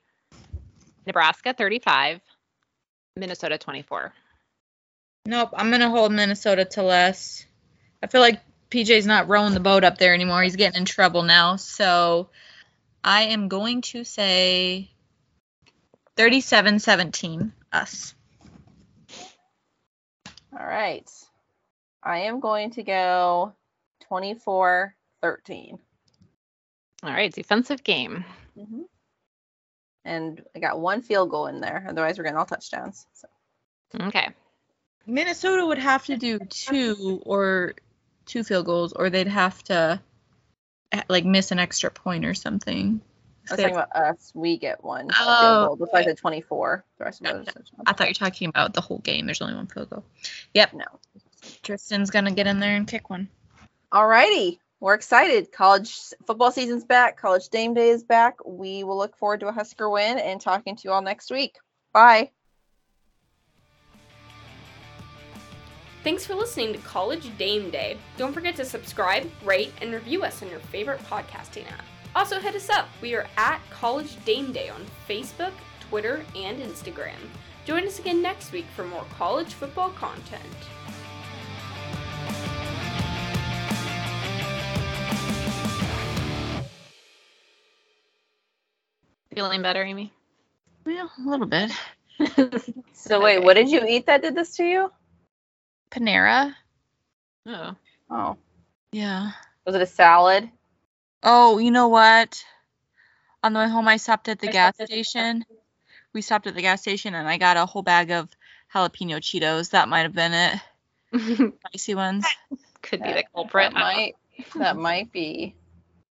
Nebraska 1.07 1.53
35, 1.53 2.21
Minnesota 3.17 3.59
24. 3.59 4.13
Nope, 5.25 5.51
I'm 5.55 5.71
gonna 5.71 5.91
hold 5.91 6.13
Minnesota 6.13 6.65
to 6.65 6.83
less. 6.83 7.47
I 8.03 8.09
feel 8.09 8.21
like 8.21 8.41
PJ's 8.71 9.07
not 9.07 9.29
rowing 9.29 9.55
the 9.55 9.61
boat 9.61 9.85
up 9.85 9.99
there 9.99 10.15
anymore. 10.15 10.43
He's 10.43 10.57
getting 10.57 10.81
in 10.81 10.85
trouble 10.85 11.23
now. 11.23 11.57
So 11.57 12.29
I 13.05 13.25
am 13.25 13.49
going 13.49 13.83
to 13.83 14.03
say 14.03 14.91
37-17 16.17 17.53
us. 17.73 18.15
All 20.59 20.67
right. 20.67 21.11
I 22.03 22.21
am 22.21 22.41
going 22.41 22.73
to 22.73 22.83
go 22.83 23.55
24 24.09 24.95
13. 25.23 25.79
All 27.05 27.11
right, 27.11 27.33
defensive 27.33 27.83
game. 27.83 28.25
Mm-hmm. 28.59 28.83
And 30.05 30.43
I 30.55 30.59
got 30.59 30.81
one 30.81 31.03
field 31.03 31.31
goal 31.31 31.47
in 31.47 31.61
there. 31.61 31.87
Otherwise, 31.89 32.19
we're 32.19 32.25
getting 32.25 32.39
all 32.39 32.45
touchdowns. 32.45 33.07
So. 33.15 33.29
Okay. 34.01 34.29
Minnesota 35.07 35.65
would 35.65 35.79
have 35.79 36.05
to 36.07 36.17
do 36.17 36.39
two 36.39 37.23
or 37.25 37.75
two 38.27 38.45
field 38.45 38.67
goals, 38.67 38.93
or 38.93 39.11
they'd 39.11 39.29
have 39.29 39.63
to 39.65 40.01
eh, 40.93 41.03
like 41.09 41.25
miss 41.25 41.51
an 41.51 41.59
extra 41.59 41.91
point 41.91 42.25
or 42.25 42.35
something. 42.35 43.01
I 43.51 43.55
was 43.55 43.61
talking 43.61 43.75
about 43.75 43.95
us. 43.97 44.31
We 44.35 44.57
get 44.57 44.83
one 44.85 45.09
Oh, 45.19 45.41
field 45.41 45.69
goal. 45.69 45.77
That's 45.77 46.07
why 46.07 46.11
I 46.11 46.15
24. 46.15 46.85
The 46.99 47.05
rest 47.05 47.21
of 47.21 47.27
Gotcha. 47.27 47.53
those. 47.57 47.71
I 47.87 47.93
thought 47.93 48.07
you 48.07 48.11
were 48.11 48.15
talking 48.15 48.49
about 48.49 48.73
the 48.75 48.81
whole 48.81 48.99
game. 48.99 49.27
There's 49.27 49.43
only 49.43 49.55
one 49.55 49.67
field 49.67 49.91
goal. 49.91 50.05
Yep. 50.55 50.75
No. 50.75 50.85
Tristan's 51.63 52.11
gonna 52.11 52.31
get 52.31 52.47
in 52.47 52.61
there 52.61 52.77
and 52.77 52.87
kick 52.87 53.11
one. 53.11 53.29
All 53.91 54.07
righty. 54.07 54.61
We're 54.81 54.95
excited. 54.95 55.53
College 55.53 55.97
football 56.27 56.51
season's 56.51 56.85
back. 56.85 57.17
College 57.17 57.51
game 57.51 57.75
day 57.75 57.91
is 57.91 58.03
back. 58.03 58.37
We 58.45 58.85
will 58.85 58.97
look 58.97 59.17
forward 59.17 59.41
to 59.41 59.49
a 59.49 59.53
Husker 59.53 59.89
win 59.91 60.19
and 60.19 60.41
talking 60.41 60.75
to 60.77 60.83
you 60.85 60.93
all 60.93 61.03
next 61.03 61.31
week. 61.31 61.59
Bye. 61.93 62.31
Thanks 66.03 66.27
for 66.27 66.35
listening 66.35 66.73
to 66.73 66.81
College 66.81 67.31
Dame 67.39 67.71
Day. 67.71 67.97
Don't 68.17 68.33
forget 68.33 68.57
to 68.57 68.65
subscribe, 68.65 69.31
rate, 69.45 69.73
and 69.81 69.93
review 69.93 70.25
us 70.25 70.43
on 70.43 70.51
your 70.51 70.59
favorite 70.59 70.99
podcasting 71.03 71.71
app. 71.71 71.85
Also, 72.15 72.39
hit 72.41 72.55
us 72.55 72.69
up. 72.69 72.89
We 73.01 73.15
are 73.15 73.27
at 73.37 73.61
College 73.71 74.23
Dame 74.25 74.53
Day 74.53 74.69
on 74.69 74.85
Facebook, 75.09 75.53
Twitter, 75.89 76.25
and 76.37 76.61
Instagram. 76.61 77.17
Join 77.65 77.87
us 77.87 77.99
again 77.99 78.21
next 78.21 78.53
week 78.53 78.67
for 78.77 78.85
more 78.85 79.05
college 79.17 79.55
football 79.55 79.91
content. 79.91 80.43
Feeling 89.35 89.63
better, 89.63 89.83
Amy? 89.83 90.13
Well, 90.85 91.11
a 91.19 91.29
little 91.29 91.47
bit. 91.47 91.71
So 92.95 93.21
wait, 93.21 93.43
what 93.43 93.55
did 93.55 93.69
you 93.69 93.85
eat 93.85 94.07
that 94.07 94.23
did 94.23 94.37
this 94.37 94.55
to 94.59 94.65
you? 94.65 94.93
Panera. 95.91 96.55
Oh. 97.47 97.75
Oh, 98.09 98.37
Yeah. 98.93 99.33
was 99.67 99.75
it 99.75 99.83
a 99.83 99.87
salad? 99.87 100.49
Oh, 101.23 101.59
you 101.59 101.71
know 101.71 101.89
what? 101.89 102.45
On 103.43 103.53
the 103.53 103.61
way 103.61 103.69
home, 103.69 103.89
I 103.89 103.97
stopped 103.97 104.29
at 104.29 104.39
the 104.39 104.49
gas 104.49 104.75
station. 104.75 105.45
We 106.13 106.23
stopped 106.23 106.47
at 106.47 106.55
the 106.55 106.63
gas 106.63 106.81
station, 106.81 107.15
and 107.15 107.29
I 107.29 107.39
got 107.39 107.57
a 107.57 107.67
whole 107.67 107.83
bag 107.83 108.11
of 108.11 108.29
jalapeno 108.75 109.19
Cheetos. 109.19 109.71
That 109.71 109.89
might 109.89 110.03
have 110.03 110.15
been 110.15 110.33
it. 110.33 110.61
Spicy 111.67 111.95
ones. 111.95 112.27
Could 112.83 113.03
be 113.03 113.13
the 113.13 113.25
culprit. 113.35 113.73
That 113.73 113.81
might 113.81 114.15
that 114.57 114.77
might 114.77 115.13
be 115.13 115.55